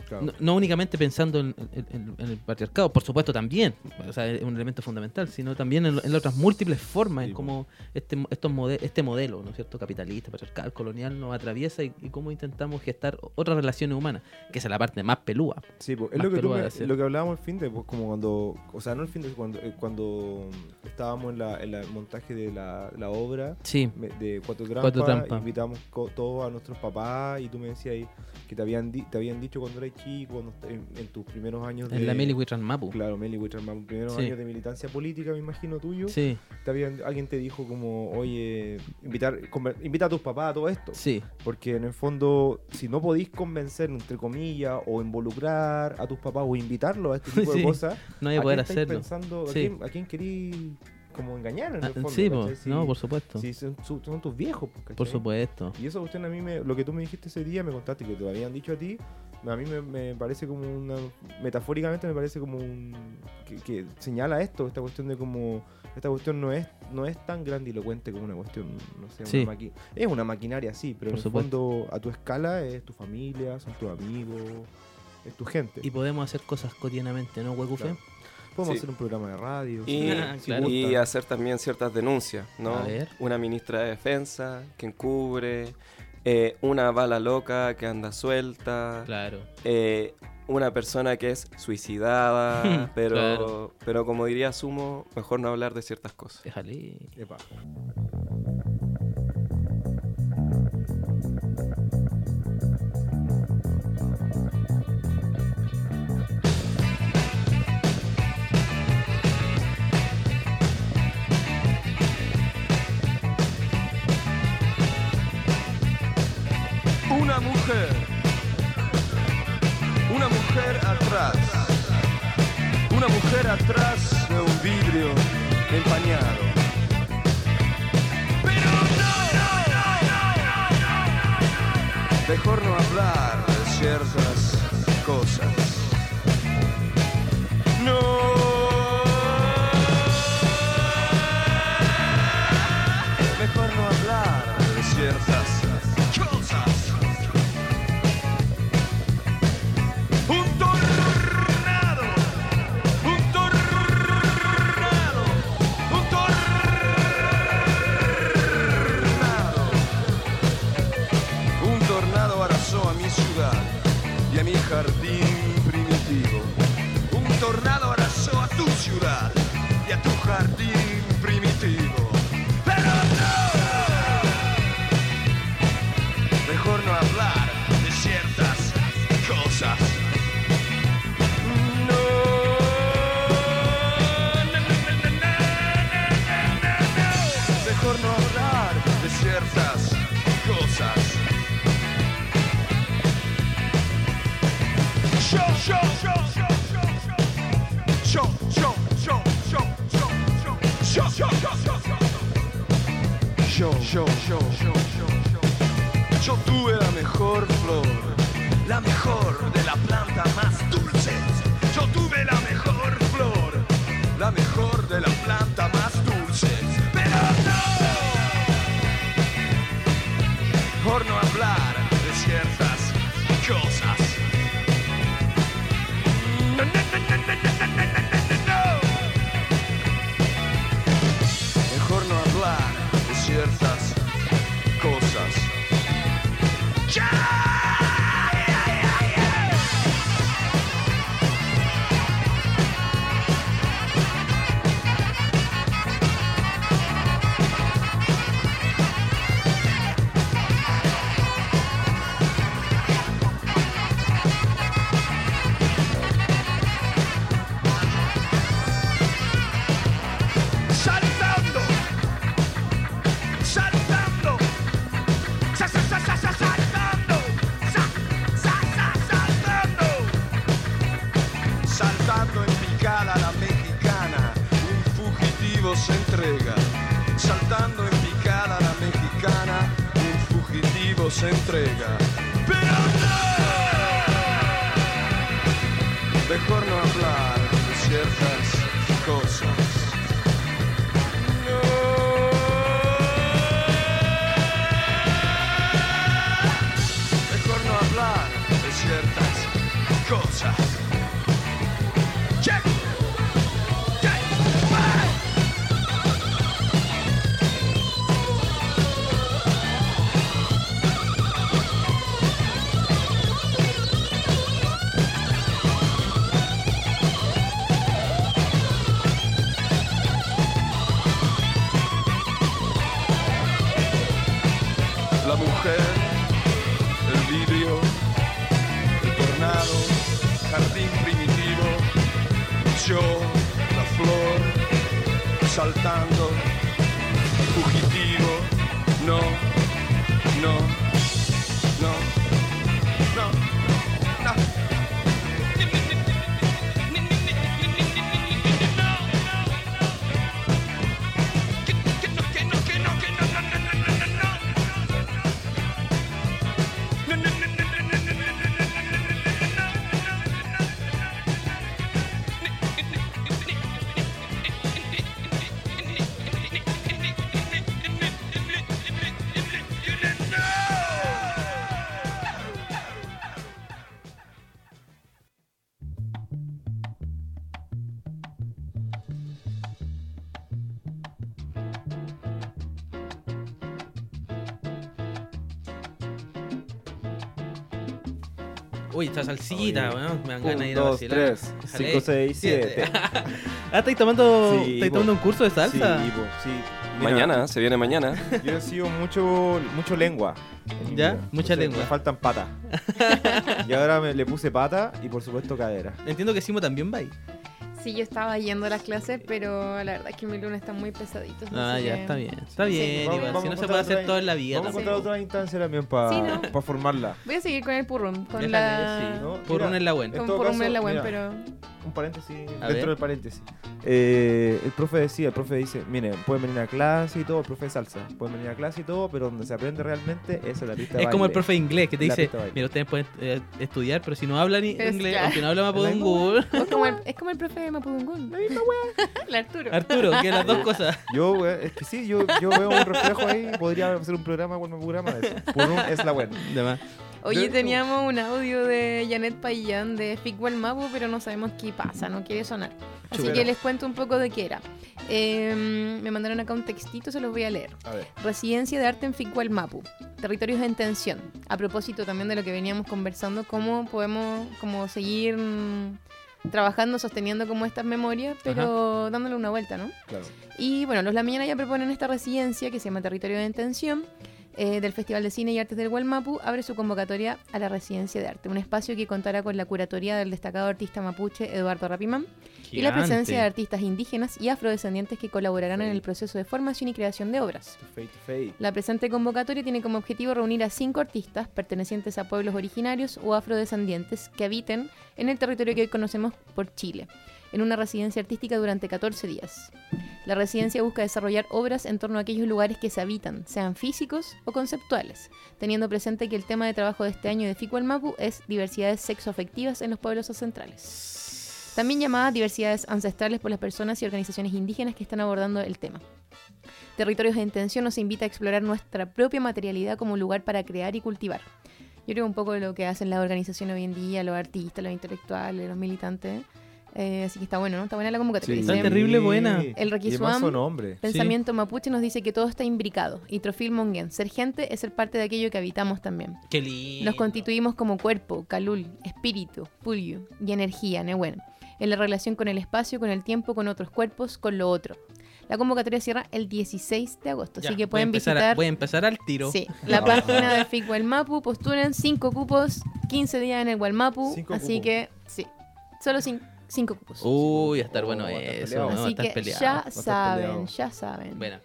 [0.09, 0.27] Claro.
[0.27, 3.75] no, no únicamente pensando en, en- en- en el patriarcado, por supuesto también,
[4.09, 7.33] o sea, es un elemento fundamental, sino también en, en las otras múltiples formas, en
[7.35, 11.93] cómo este, estos mode- este modelo, ¿no es cierto?, capitalista, patriarcal, colonial, nos atraviesa y,
[12.03, 15.57] y cómo intentamos gestar otras relaciones humanas, que es la parte más pelúa.
[15.79, 18.07] Sí, pues, es lo que, tú me- lo que hablábamos el fin de, pues como
[18.07, 20.49] cuando, o sea, no el fin de, cuando, eh, cuando
[20.85, 23.91] estábamos en, la, el montaje de la, la obra Sí,
[24.21, 25.79] de Cuatro Trampas, Cuatro invitamos
[26.15, 28.07] todos a nuestros papás y tú me decías ahí
[28.49, 31.89] que te habían, di- te habían dicho cuando eras chico, en, en tus primeros años
[31.89, 31.97] de...
[31.97, 32.91] en la Meli Mapu.
[32.91, 34.23] Claro, Meli Huitran, primeros Sí.
[34.23, 36.09] años de militancia política, me imagino tuyo.
[36.09, 40.55] Sí, Te habían- alguien te dijo como, oye, invitar, conver- invita a tus papás a
[40.55, 40.93] todo esto.
[40.95, 46.19] sí, Porque en el fondo, si no podéis convencer, entre comillas, o involucrar a tus
[46.19, 48.95] papás o invitarlos a este tipo Sí, de cosas, no hay ¿a a poder hacerlo.
[48.95, 49.53] pensando, a, Sí.
[49.69, 50.55] quién, a quién querís
[51.15, 52.11] como engañar en Ah, el fondo?
[52.11, 52.57] sí, po, ¿cachai?
[52.57, 53.39] Si- no, por supuesto.
[53.39, 55.13] si son, son tus viejos, pues, Por ¿cachai?
[55.13, 55.73] supuesto.
[55.81, 58.05] Y esa cuestión a mí, me, lo que tú me dijiste ese día, me contaste
[58.05, 58.99] que te lo habían dicho a ti,
[59.53, 60.97] a mí me, me parece como una,
[61.43, 62.95] metafóricamente me parece como un,
[63.47, 67.45] que, que señala esto, esta cuestión de como, esta cuestión no es, no es tan
[67.45, 68.67] grandilocuente como una cuestión,
[69.01, 69.43] no sé, Sí.
[69.43, 71.59] una maqui- es una maquinaria sí, pero Por en el supuesto.
[71.59, 74.41] fondo a tu escala es tu familia, son tus amigos,
[75.25, 75.81] es tu gente.
[75.83, 77.85] Y podemos hacer cosas cotidianamente, ¿no, Huecufe?
[77.85, 77.99] Claro.
[78.55, 78.79] Podemos Sí.
[78.79, 79.83] hacer un programa de radio.
[79.87, 80.69] Y, Ah, claro.
[80.69, 82.75] y hacer también ciertas denuncias, ¿no?
[82.75, 83.09] A ver.
[83.19, 85.75] Una ministra de defensa que encubre,
[86.29, 89.39] eh, una bala loca que anda suelta, Claro.
[89.65, 90.15] eh,
[90.49, 92.63] una persona que es suicidada,
[92.95, 93.75] pero, Claro.
[93.85, 96.43] pero como diría Sumo, mejor no hablar de ciertas cosas.
[96.43, 96.99] Déjale.
[97.17, 97.37] Epa.
[132.29, 134.59] Mejor no hablar de ciertas
[135.07, 135.47] cosas.
[137.85, 138.46] No.
[170.27, 170.86] jardim
[203.97, 207.87] yo, yo, yo, yo, yo tuve la mejor flor,
[208.69, 211.13] la mejor de la planta más dulce.
[211.75, 213.55] Yo tuve la mejor flor,
[214.19, 216.51] la mejor de la planta más dulce.
[216.93, 217.63] Pero no,
[220.85, 221.76] por no hablar
[389.21, 390.21] Esta salsita, weón.
[390.27, 391.19] Me dan ganas de ir a dos, vacilar.
[391.19, 391.87] tres, Déjale.
[391.87, 392.85] cinco, seis, siete.
[393.73, 394.95] ah, ¿estáis tomando, Sí, estáis po.
[394.95, 396.05] tomando un curso de salsa?
[396.05, 396.51] Sí, po, sí.
[396.99, 398.15] Mira, Mañana, se viene mañana.
[398.45, 400.35] Yo he sido mucho, mucho lengua.
[400.67, 400.91] ¿Ya?
[400.91, 401.19] vida.
[401.33, 401.79] Mucha Entonces, lengua.
[401.79, 402.47] Me faltan patas.
[403.69, 405.95] y ahora me, le puse pata y por supuesto cadera.
[406.07, 407.11] Entiendo que Simo también va ahí.
[407.87, 410.77] Sí, yo estaba yendo a las clases, pero la verdad es que mi lunes están
[410.77, 411.49] muy pesaditos.
[411.55, 412.35] Ah, así ya, que- está bien.
[412.41, 413.33] Está Sí, bien, vamos- igual.
[413.33, 415.21] vamos Si no se puede hacer otra- todo en la vida Vamos a encontrar otra
[415.21, 416.21] instancia también para Sí,
[416.53, 416.63] ¿no?
[416.63, 417.15] formarla.
[417.25, 418.99] Voy a seguir con el purrum, con Déjale, la...
[419.15, 419.21] sí.
[419.23, 419.35] ¿no?
[419.45, 420.15] Purrún Mira, en la buena.
[420.17, 421.31] en Con purrum caso, en la web, mira, pero...
[421.87, 422.87] Un paréntesis A dentro ver.
[422.89, 423.43] del paréntesis.
[423.85, 427.47] Eh, el profe decía, el profe dice, miren, pueden venir a clase y todo, el
[427.47, 430.61] profe de salsa, pueden venir a clase y todo, pero donde se aprende realmente es
[430.63, 432.37] en la pista de Es como el profe de inglés que te La dice, pista
[432.39, 432.53] de baile.
[432.57, 435.29] mira, ustedes pueden eh, estudiar, pero si no hablan i- Es inglés, claro.
[435.29, 438.31] o si no hablan mapudungún, Es como el, es como el profe de Mapudungún.
[438.33, 439.07] La misma wea.
[439.29, 439.73] el Arturo.
[439.73, 440.99] Arturo, que las dos cosas.
[441.15, 444.59] Yo, güey, es que sí, yo, yo veo un reflejo ahí, podría hacer un programa
[444.59, 445.37] con un programa de eso.
[445.55, 446.29] Por un es la web.
[446.53, 446.81] De más.
[447.27, 452.09] Oye, teníamos un audio de Janet Payán de Ficwell Mapu, pero no sabemos qué pasa,
[452.09, 452.71] no quiere sonar.
[453.11, 454.61] Así que les cuento un poco de qué era.
[455.09, 457.71] Eh, me mandaron acá un textito, se los voy a leer.
[457.83, 458.07] A ver.
[458.23, 459.83] Residencia de arte en Ficwell Mapu.
[460.21, 461.21] Territorios en tensión.
[461.49, 465.99] A propósito también de lo que veníamos conversando, cómo podemos como seguir mm,
[466.53, 469.91] trabajando, sosteniendo como estas memorias, pero dándole una vuelta, ¿no?
[470.07, 470.25] Claro.
[470.59, 474.05] Y bueno, los La Mañana ya proponen esta residencia que se llama Territorio de Intención.
[474.57, 478.21] Eh, del Festival de Cine y Artes del Gualmapu abre su convocatoria a la Residencia
[478.21, 482.27] de Arte, un espacio que contará con la curatoría del destacado artista mapuche Eduardo Rapimán
[482.71, 486.89] y la presencia de artistas indígenas y afrodescendientes que colaborarán en el proceso de formación
[486.89, 487.79] y creación de obras.
[488.59, 493.35] La presente convocatoria tiene como objetivo reunir a cinco artistas pertenecientes a pueblos originarios o
[493.35, 497.09] afrodescendientes que habiten en el territorio que hoy conocemos por Chile,
[497.57, 499.73] en una residencia artística durante 14 días.
[500.27, 504.37] La residencia busca desarrollar obras en torno a aquellos lugares que se habitan, sean físicos
[504.45, 508.15] o conceptuales, teniendo presente que el tema de trabajo de este año de FICO Mapu
[508.19, 511.73] es diversidades sexoafectivas en los pueblos ancestrales.
[511.75, 516.03] También llamada diversidades ancestrales por las personas y organizaciones indígenas que están abordando el tema.
[516.99, 521.01] Territorios en Tensión nos invita a explorar nuestra propia materialidad como lugar para crear y
[521.01, 521.41] cultivar.
[522.07, 524.93] Yo creo un poco lo que hacen las organizaciones hoy en día, los artistas, los
[524.93, 526.43] intelectuales, los militantes.
[527.27, 527.85] Así que está bueno, ¿no?
[527.85, 528.61] Está buena la convocatoria.
[528.61, 529.63] Está Dice, terrible buena.
[529.77, 530.99] El Requisuam, además son hombres.
[531.01, 533.21] Pensamiento mapuche nos dice que todo está imbricado.
[533.29, 536.37] Y Trofil Mongen, ser gente es ser parte de aquello que habitamos también.
[536.49, 537.05] Qué lindo.
[537.05, 541.43] Nos constituimos como cuerpo, calul, espíritu, pulyu y energía, Nehuen,
[541.79, 544.97] en la relación con el espacio, con el tiempo, con otros cuerpos, con lo otro.
[545.49, 548.41] La convocatoria cierra el 16 de agosto, Ya, así que voy a pueden empezar a-
[548.41, 549.53] visitar voy a empezar al tiro.
[549.53, 554.43] sí, la página de FIC Mapu, postulen 5 cupos, 15 días en el Gualmapu, así
[554.43, 554.63] cupos.
[554.83, 555.47] que sí,
[556.03, 556.45] solo 5
[556.87, 557.21] cupos.
[557.25, 558.65] Uy, a estar Oh, bueno a estar eso.
[558.75, 558.91] peleado.
[558.91, 559.61] no, así que peleado.
[559.61, 560.67] ya saben, peleado.
[560.67, 561.39] ya saben.
[561.39, 561.59] Bueno,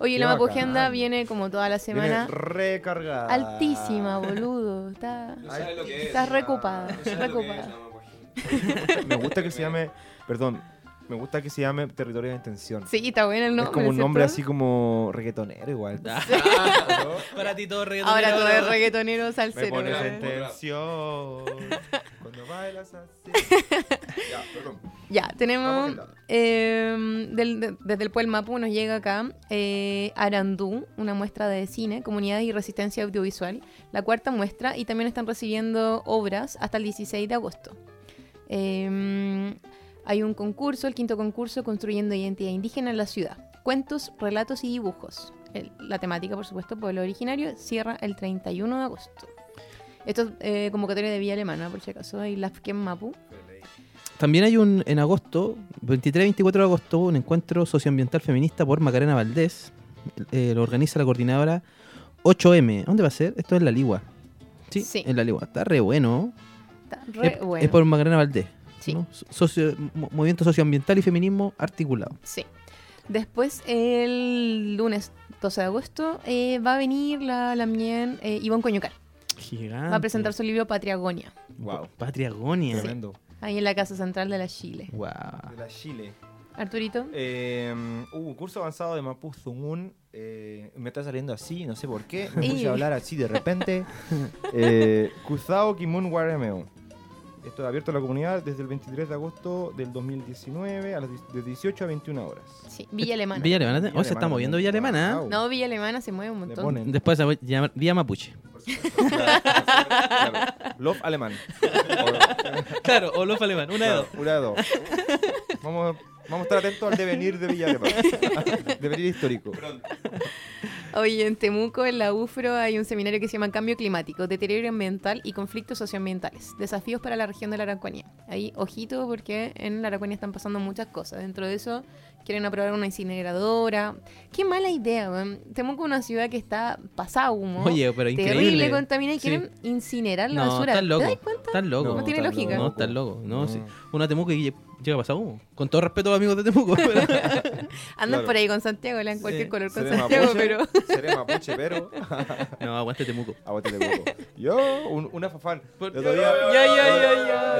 [0.00, 0.32] Oye, la.
[0.32, 3.26] Agenda viene como toda la semana Viene recargada.
[3.34, 4.90] altísima, boludo.
[4.90, 6.06] Está, No sabes lo que es.
[6.06, 7.68] está recopada, No es, recopada.
[7.92, 9.06] pues.
[9.06, 9.90] Me gusta que se llame.
[10.26, 10.62] Perdón.
[11.08, 12.86] Me gusta que se llame Territorio de Intención.
[12.86, 13.70] Sí, está bueno el nombre.
[13.70, 15.98] es como un nombre así como reggaetonero igual.
[17.34, 18.26] para ti todo reggaetonero.
[18.28, 19.70] Ahora todo es reggaetonero Me salsero.
[19.70, 20.06] pones ¿verdad?
[20.06, 21.44] en tensión
[22.22, 23.30] cuando bailas así.
[24.30, 24.78] ya, perdón.
[25.10, 25.96] Ya, tenemos.
[26.28, 31.66] eh, del- de- desde el Pueblo Mapu nos llega acá eh, Arandú, una muestra de
[31.66, 33.62] cine, comunidades y resistencia audiovisual.
[33.92, 37.76] La cuarta muestra y también están recibiendo obras hasta el 16 de agosto.
[38.48, 39.56] Eh,
[40.04, 43.36] hay un concurso, el quinto concurso, Construyendo Identidad Indígena en la Ciudad.
[43.62, 45.32] Cuentos, relatos y dibujos.
[45.54, 49.26] El- la temática, por supuesto, pueblo originario, cierra el 31 de agosto.
[50.06, 53.12] Esto es eh, convocatoria de Villa Alemana, por si acaso, y la FKEM Mapu.
[54.18, 59.72] También hay un en agosto, 23-24 de agosto, un encuentro socioambiental feminista por Macarena Valdés.
[60.32, 61.62] Eh, lo organiza la coordinadora
[62.24, 62.84] 8M.
[62.84, 63.34] ¿Dónde va a ser?
[63.36, 64.02] Esto es La Ligua.
[64.70, 65.04] Sí, Sí.
[65.06, 65.42] en La Ligua.
[65.44, 66.32] Está re bueno.
[66.84, 67.64] Está re es, bueno.
[67.64, 68.46] es por Macarena Valdés.
[68.80, 68.94] Sí.
[68.94, 69.06] ¿no?
[69.30, 72.16] Socio- mo- movimiento socioambiental y feminismo articulado.
[72.22, 72.44] Sí.
[73.08, 78.62] Después, el lunes 12 de agosto, eh, va a venir la, la mien eh, Ivonne
[78.62, 78.92] Coñucar.
[79.38, 79.90] Gigante.
[79.90, 81.88] Va a presentar su libro Patriagonia, Wow.
[81.96, 82.78] Patria Agonia.
[82.80, 83.14] Tremendo.
[83.40, 84.88] ahí en la Casa Central de la Chile.
[84.92, 85.08] Wow.
[85.50, 86.12] De la Chile.
[86.54, 87.06] Arturito.
[87.12, 87.72] Eh,
[88.12, 89.92] uh, curso avanzado de Mapuzungún.
[90.12, 92.28] Eh, me está saliendo así, no sé por qué.
[92.34, 93.84] Me puse a hablar así de repente.
[94.52, 96.66] Eh, Kuzao Kimun Waremeo.
[97.46, 101.08] Esto es abierto a la comunidad desde el 23 de agosto del 2019 a las
[101.10, 102.44] die- de 18 a 21 horas.
[102.68, 103.42] Sí, Villa Alemana.
[103.42, 103.92] Villa Alemana.
[103.94, 104.56] Hoy se está moviendo.
[104.58, 105.22] Villa Alemana.
[105.30, 106.90] No, Villa Alemana se mueve un montón.
[106.92, 107.18] Después
[107.74, 108.34] Villa Mapuche.
[109.08, 109.42] Claro,
[110.08, 110.74] claro.
[110.78, 111.32] Love alemán.
[112.82, 113.70] Claro, o Lof Alemán.
[113.70, 114.06] Una de dos.
[114.16, 114.58] una de dos.
[115.62, 115.96] Vamos,
[116.28, 117.92] vamos a estar atentos al devenir de Villa Alemán.
[118.80, 119.52] devenir histórico.
[120.94, 124.68] Oye, en Temuco, en la UFRO, hay un seminario que se llama Cambio Climático, Deterioro
[124.68, 126.56] Ambiental y Conflictos Socioambientales.
[126.58, 128.06] Desafíos para la región de la Araucanía.
[128.26, 131.20] Ahí, ojito, porque en la Araucanía están pasando muchas cosas.
[131.20, 131.84] Dentro de eso,
[132.28, 133.94] quieren aprobar una incineradora.
[134.32, 135.40] Qué mala idea, weón.
[135.54, 137.64] Temuco es una ciudad que está pasada humo.
[137.64, 138.34] Oye, pero increíble.
[138.34, 139.28] Terrible, contaminada y Sí.
[139.28, 140.74] quieren incinerar la No, basura.
[140.78, 141.16] ¿Te das
[141.52, 141.58] cuenta?
[141.58, 141.94] Estás loco.
[141.96, 142.54] No tiene lógica.
[142.56, 142.68] No, loco.
[142.80, 143.20] estás loco.
[143.24, 143.48] No, No.
[143.48, 143.60] sí.
[143.92, 145.40] Una Temuco lle- llega a pasar humo.
[145.54, 146.74] Con todo respeto a los amigos de Temuco.
[146.76, 147.00] pero-
[147.96, 148.24] Andan Claro.
[148.26, 149.48] por ahí con Santiago, le dan cualquier Sí.
[149.50, 150.68] color con Seré Santiago, mapuche, pero...
[150.86, 151.90] seré mapuche, pero
[152.60, 153.34] no, aguante Temuco.
[153.44, 154.10] aguántale poco.
[154.36, 154.56] Yo,
[154.90, 155.62] un- una fafán.
[155.80, 156.02] El ya.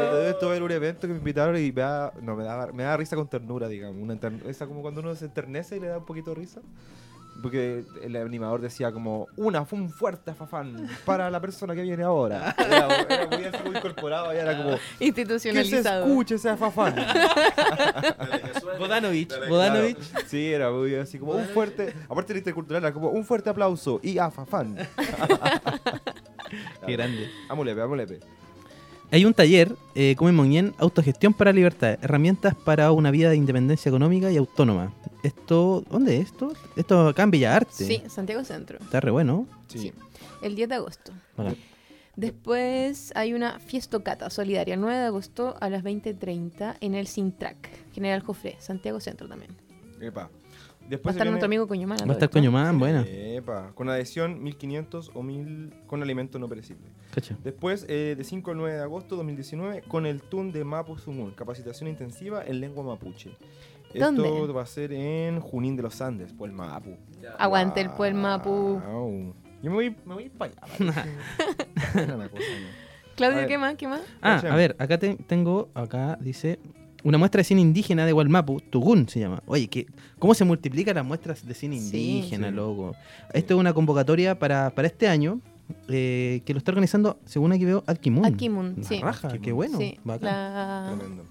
[0.07, 2.66] otro día estuve en un evento que me invitaron y me da, no, me da,
[2.72, 4.01] me da risa con ternura, digamos.
[4.01, 4.18] Una
[4.49, 6.61] esa como cuando uno se enternece y le da un poquito de risa.
[7.41, 12.03] Porque el animador decía como, una, fue un fuerte fafán para la persona que viene
[12.03, 12.55] ahora.
[12.59, 16.07] Era, era muy, así, muy incorporado y era como, que se Institucionalizado.
[16.07, 16.97] escuche ese fafán.
[18.78, 19.28] Bodanovich.
[19.28, 19.49] Claro.
[19.49, 19.99] Bodanovich.
[20.26, 21.95] Sí, era muy así como un fuerte.
[22.09, 24.76] Aparte de intercultural, era como un fuerte aplauso y a Fafán.
[26.86, 27.30] Qué grande.
[27.49, 28.20] Amulepe, amulepe.
[29.11, 33.30] Hay un taller, eh, como en Moñén, Autogestión para la Libertad, herramientas para una vida
[33.30, 34.92] de independencia económica y autónoma.
[35.22, 36.52] Esto, ¿dónde es esto?
[36.76, 37.84] Esto acá en Bella Arte.
[37.84, 38.78] Sí, Santiago Centro.
[38.78, 39.46] Está re bueno.
[39.68, 39.92] Sí.
[40.42, 41.12] El 10 de agosto.
[41.36, 41.56] Bacán.
[42.16, 47.56] Después hay una fiestocata solidaria, el 9 de agosto a las 20.30 en el Sintrac,
[47.94, 49.52] General Jofré, Santiago Centro también.
[50.00, 50.28] Epa.
[50.89, 51.99] Después Va a estar nuestro amigo Coñomán.
[52.01, 52.30] Va a estar.
[52.30, 53.05] Coñomán, buena.
[53.07, 56.89] Epa, con adhesión 1500 o 1000 con alimento no perecible.
[57.14, 57.36] Cacha.
[57.45, 60.99] Después, eh, de 5 al 9 de agosto de 2019, con el TUN de Mapu
[60.99, 63.30] Sumun, capacitación intensiva en lengua mapuche.
[63.95, 64.22] ¿Dónde?
[64.28, 66.97] Esto va a ser en Junín de los Andes, por el Mapu.
[67.39, 68.80] Aguante el puel Mapu.
[69.62, 71.07] Yo me voy, me voy para allá.
[73.16, 73.49] Claudio.
[73.49, 73.74] ¿qué más?
[73.74, 74.01] ¿Qué más?
[74.22, 76.61] Ah, a ver, acá te- tengo, acá dice,
[77.09, 79.42] una muestra de cine indígena de Gualmapu, Tugún se llama.
[79.46, 79.86] Oye, ¿qué,
[80.18, 82.54] ¿cómo se multiplican las muestras de cine indígena, Sí.
[82.54, 82.94] loco?
[83.32, 85.40] Esto es una convocatoria para, para este año,
[85.88, 88.24] eh, que lo está organizando, según aquí veo, Alquimun.
[88.24, 89.00] Alquimun, La sí.
[89.00, 89.44] raja, Alquimun.
[89.44, 89.78] qué bueno.
[89.78, 90.24] sí, bacán.
[90.54, 91.24] la Tremendo.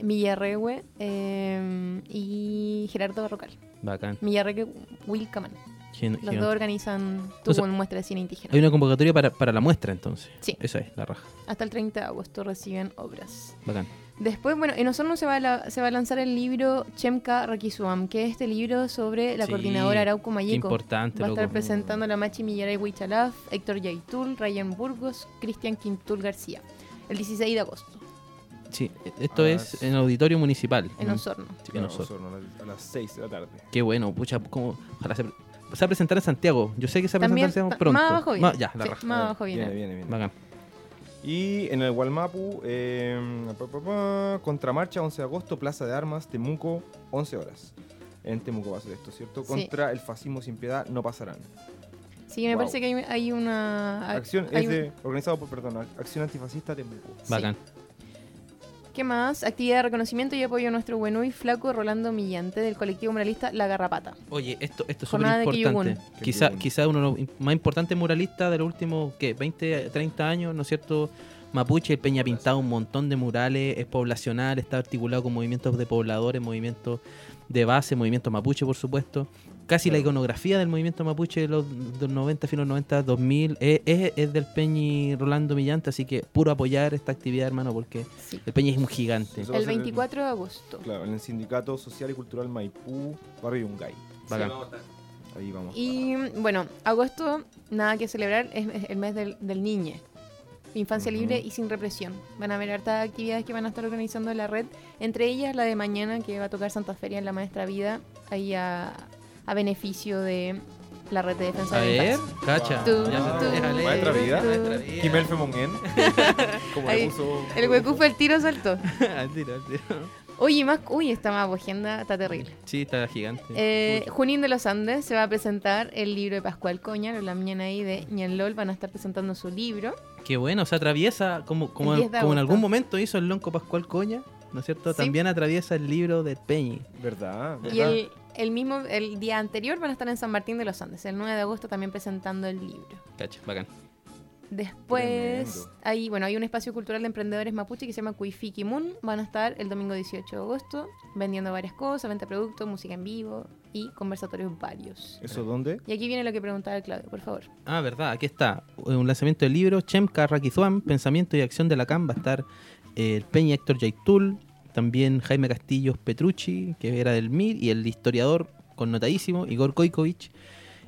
[0.00, 3.50] Millarregue eh, y Gerardo Barrocal.
[3.82, 4.16] Bacán.
[4.20, 4.66] Millarregue
[5.06, 5.50] Wilcaman.
[5.92, 6.40] Gen- Los gigante.
[6.40, 8.52] dos organizan tu Entonces, muestra de cine indígena.
[8.54, 10.30] Hay una convocatoria para, para la muestra, entonces.
[10.40, 10.56] Sí.
[10.60, 11.24] Esa es, la raja.
[11.48, 13.56] Hasta el 30 de agosto reciben obras.
[13.66, 13.86] Bacán.
[14.20, 17.46] Después, bueno, en Osorno se va, a la- se va a lanzar el libro Chemka
[17.46, 20.66] Rakisuam, que es este libro sobre la Sí, coordinadora Arauco Qué Mayeco.
[20.66, 21.52] importante, Va a estar loco.
[21.52, 26.60] presentando la Machi Millaray Huichalaf, Héctor Yaitul, Ryan Burgos, Cristian Quintul García.
[27.08, 27.90] El 16 de agosto,
[28.70, 30.90] Sí, esto A es las- en auditorio municipal.
[30.98, 31.08] en.
[31.10, 31.46] Osorno.
[31.62, 32.26] Sí, en Osorno.
[32.28, 33.46] Osorno, a las 6 de la tarde.
[33.72, 35.30] Qué bueno, pucha, como, ojalá se, se
[35.80, 36.74] va a presentar en Santiago.
[36.76, 37.98] Yo sé que se va a También, presentar en Santiago pronto.
[38.02, 38.46] más abajo viene.
[38.46, 39.06] Ma- ya, la Sí, raja.
[39.06, 39.62] más abajo viene.
[39.62, 40.10] Viene, viene, viene.
[40.10, 40.32] Bacán.
[41.28, 43.20] Y en el Gualmapu, eh,
[43.58, 47.74] pa, pa, pa, contramarcha 11 de agosto, Plaza de Armas, Temuco, 11 horas.
[48.24, 49.42] En Temuco va a ser esto, ¿cierto?
[49.42, 49.46] Sí.
[49.48, 51.36] Contra el fascismo sin piedad no pasarán.
[52.28, 52.60] Sí, me Wow.
[52.60, 54.10] parece que hay, hay una...
[54.10, 57.08] Acción, hay es un- de, organizado por, perdón, Acción Antifascista Temuco.
[57.24, 57.34] sí.
[58.94, 59.44] ¿Qué más?
[59.44, 63.52] Actividad de reconocimiento y apoyo a nuestro bueno y flaco Rolando Millante del colectivo muralista
[63.52, 64.14] La Garrapata.
[64.30, 66.00] Oye, esto, esto es súper importante.
[66.22, 69.34] Quizá, quizá uno de los más importantes muralistas de los últimos, ¿qué?
[69.34, 71.10] 20, 30 años, ¿no es cierto?
[71.52, 75.78] Mapuche, el Peña ha pintado un montón de murales, es poblacional, está articulado con movimientos
[75.78, 77.00] de pobladores, movimientos
[77.48, 79.26] de base, movimiento mapuche, por supuesto.
[79.68, 83.80] Casi la iconografía del movimiento mapuche de los, de los 90, finos 90, 2000, es,
[83.84, 88.40] es, es del Peñi Rolando Millante, así que puro apoyar esta actividad, hermano, porque Sí.
[88.46, 89.42] el Peñi es un gigante.
[89.42, 90.78] El ser 24 de agosto.
[90.78, 93.92] Claro, en el Sindicato Social y Cultural Maipú, Barrio Yungay.
[94.28, 94.50] Bacán.
[95.36, 95.74] Ahí vamos.
[95.76, 100.00] Y bueno, agosto, nada que celebrar, es el mes del, del niñe.
[100.74, 102.12] Infancia libre y sin represión.
[102.38, 104.66] Van a haber hartas actividades que van a estar organizando en la red.
[105.00, 108.00] Entre ellas la de mañana que va a tocar Santa Feria en la Maestra Vida,
[108.30, 108.92] ahí a,
[109.48, 110.60] a beneficio de
[111.10, 112.84] la red de defensa A de ver, cacha.
[112.84, 113.82] Tú, Ya se- tú, tú.
[113.82, 114.42] Maestra vida.
[115.00, 115.70] Kimel Femongen.
[116.74, 117.46] Como Ahí, le puso.
[117.56, 118.72] El huecufe el tiro saltó.
[119.16, 119.82] Al tiro, al tiro.
[120.40, 122.54] Oye, más, uy, esta más agenda está terrible.
[122.64, 123.42] Sí, está gigante.
[123.56, 124.04] Eh.
[124.08, 127.64] Junín de los Andes se va a presentar el libro de Pascual Coña, la mañana
[127.64, 129.96] ahí de Ñanlol van a estar presentando su libro.
[130.24, 133.26] Qué bueno, se atraviesa, como, como, El 10 de como en algún momento hizo el
[133.28, 134.22] Lonco Pascual Coña,
[134.52, 134.92] ¿no es cierto?
[134.92, 134.98] Sí.
[134.98, 136.82] También atraviesa el libro del Peñi.
[137.02, 137.58] ¿Verdad?
[137.64, 137.92] Y ¿verdad?
[137.94, 141.04] el, el mismo, el día anterior van a estar en San Martín de los Andes,
[141.04, 142.88] el 9 de agosto también presentando el libro.
[143.18, 143.66] Cacha, bacán.
[144.50, 145.70] Después, Tremendo.
[145.82, 148.94] hay, bueno, hay un espacio cultural de emprendedores mapuche que se llama Cuifiki Moon.
[149.02, 152.94] Van a estar el domingo 18 de agosto vendiendo varias cosas, venta de productos, música
[152.94, 155.20] en vivo y conversatorios varios.
[155.22, 155.80] ¿Eso dónde?
[155.86, 157.42] Y aquí viene lo que preguntaba Claudio, por favor.
[157.66, 158.64] Ah, verdad, aquí está.
[158.76, 162.08] Un lanzamiento del libro, Chemka Rakizuam, Pensamiento y Acción de la CAM.
[162.08, 162.44] Va a estar
[162.96, 164.38] eh, el Peñi Héctor Yaitul,
[164.72, 170.30] también Jaime Castillos Petrucci, que era del MIR, y el historiador connotadísimo, Igor Koikovic.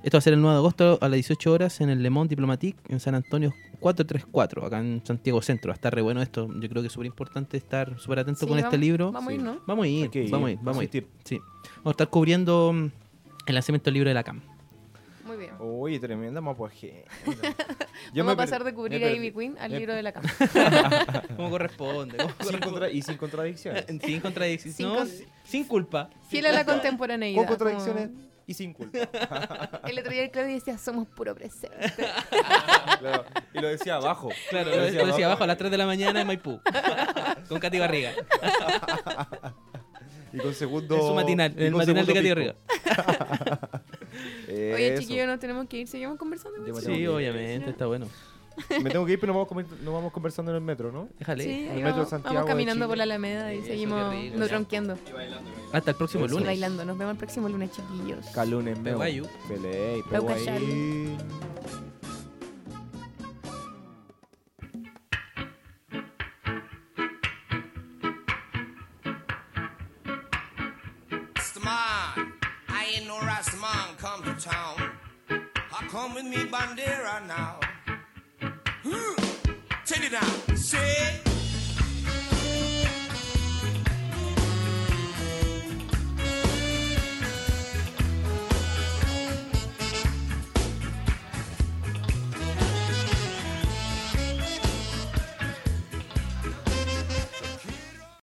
[0.02, 2.08] Esto va a ser el 9 de agosto a las 18 horas en el Le
[2.08, 5.68] Monde Diplomatique en San Antonio 434, acá en Santiago Centro.
[5.68, 6.48] Va a estar re bueno esto.
[6.58, 9.12] Yo creo que es súper importante estar súper atento Sí, con este libro.
[9.12, 9.44] Vamos a ir, Sí.
[9.44, 9.60] ¿no?
[9.66, 11.06] Vamos a ir, vamos a ir, vamos a ir.
[11.24, 11.38] Sí.
[11.38, 12.90] Vamos a estar cubriendo mm,
[13.46, 14.40] el lanzamiento del libro de la CAM.
[15.26, 15.50] Muy bien.
[15.60, 16.70] Oye, tremenda mapa
[18.14, 20.28] Vamos a pasar de cubrir a Ivy Queen al libro de la cama.
[21.36, 22.16] ¿Cómo corresponde?
[22.16, 22.70] ¿Cómo Sin corresponde?
[22.70, 23.84] contra- y sin contradicciones.
[24.04, 24.76] Sin contradicciones.
[24.76, 26.10] Sin no, con- sin- sin culpa.
[26.28, 27.36] Fiel a la contemporaneidad.
[27.38, 28.98] Con contradicciones como- y sin culpa.
[29.86, 31.76] El otro día el Claudio decía, somos puro presente.
[32.98, 33.24] Claro,
[33.54, 34.30] Y lo decía abajo.
[34.48, 36.60] Claro, lo decía, lo decía abajo a las 3 de la mañana en Maipú.
[37.48, 38.10] Con Katy Barriga.
[40.32, 40.96] Y con segundo.
[40.96, 42.54] En su matinal, en el matinal de Katy Barriga.
[44.10, 44.52] Pico.
[44.74, 45.02] Oye, Eso.
[45.02, 45.86] chiquillos, nos tenemos que ir.
[45.88, 46.58] ¿Seguimos conversando?
[46.60, 47.08] Me Sí, tengo que ir.
[47.08, 48.06] obviamente, está bueno.
[48.82, 51.08] Me tengo que ir, pero nos vamos, nos vamos conversando en el metro, ¿no?
[51.18, 51.44] Déjale.
[51.44, 52.88] Sí, el ahí metro de vamos, Santiago vamos de caminando Chile.
[52.88, 54.36] por la Alameda y Eso, seguimos qué rico.
[54.38, 54.98] no tronqueando.
[55.72, 56.34] Hasta el próximo Eso.
[56.34, 56.46] Y lunes.
[56.46, 56.84] bailando.
[56.84, 58.26] Nos vemos el próximo lunes, chiquillos.
[58.34, 58.98] Calunes, meu.
[58.98, 59.26] Peguayu.
[59.48, 60.34] Pelei, Peuca
[74.50, 74.90] town.
[75.30, 77.60] I come with me bandera now.
[79.84, 80.56] Check it out.
[80.56, 81.29] Say,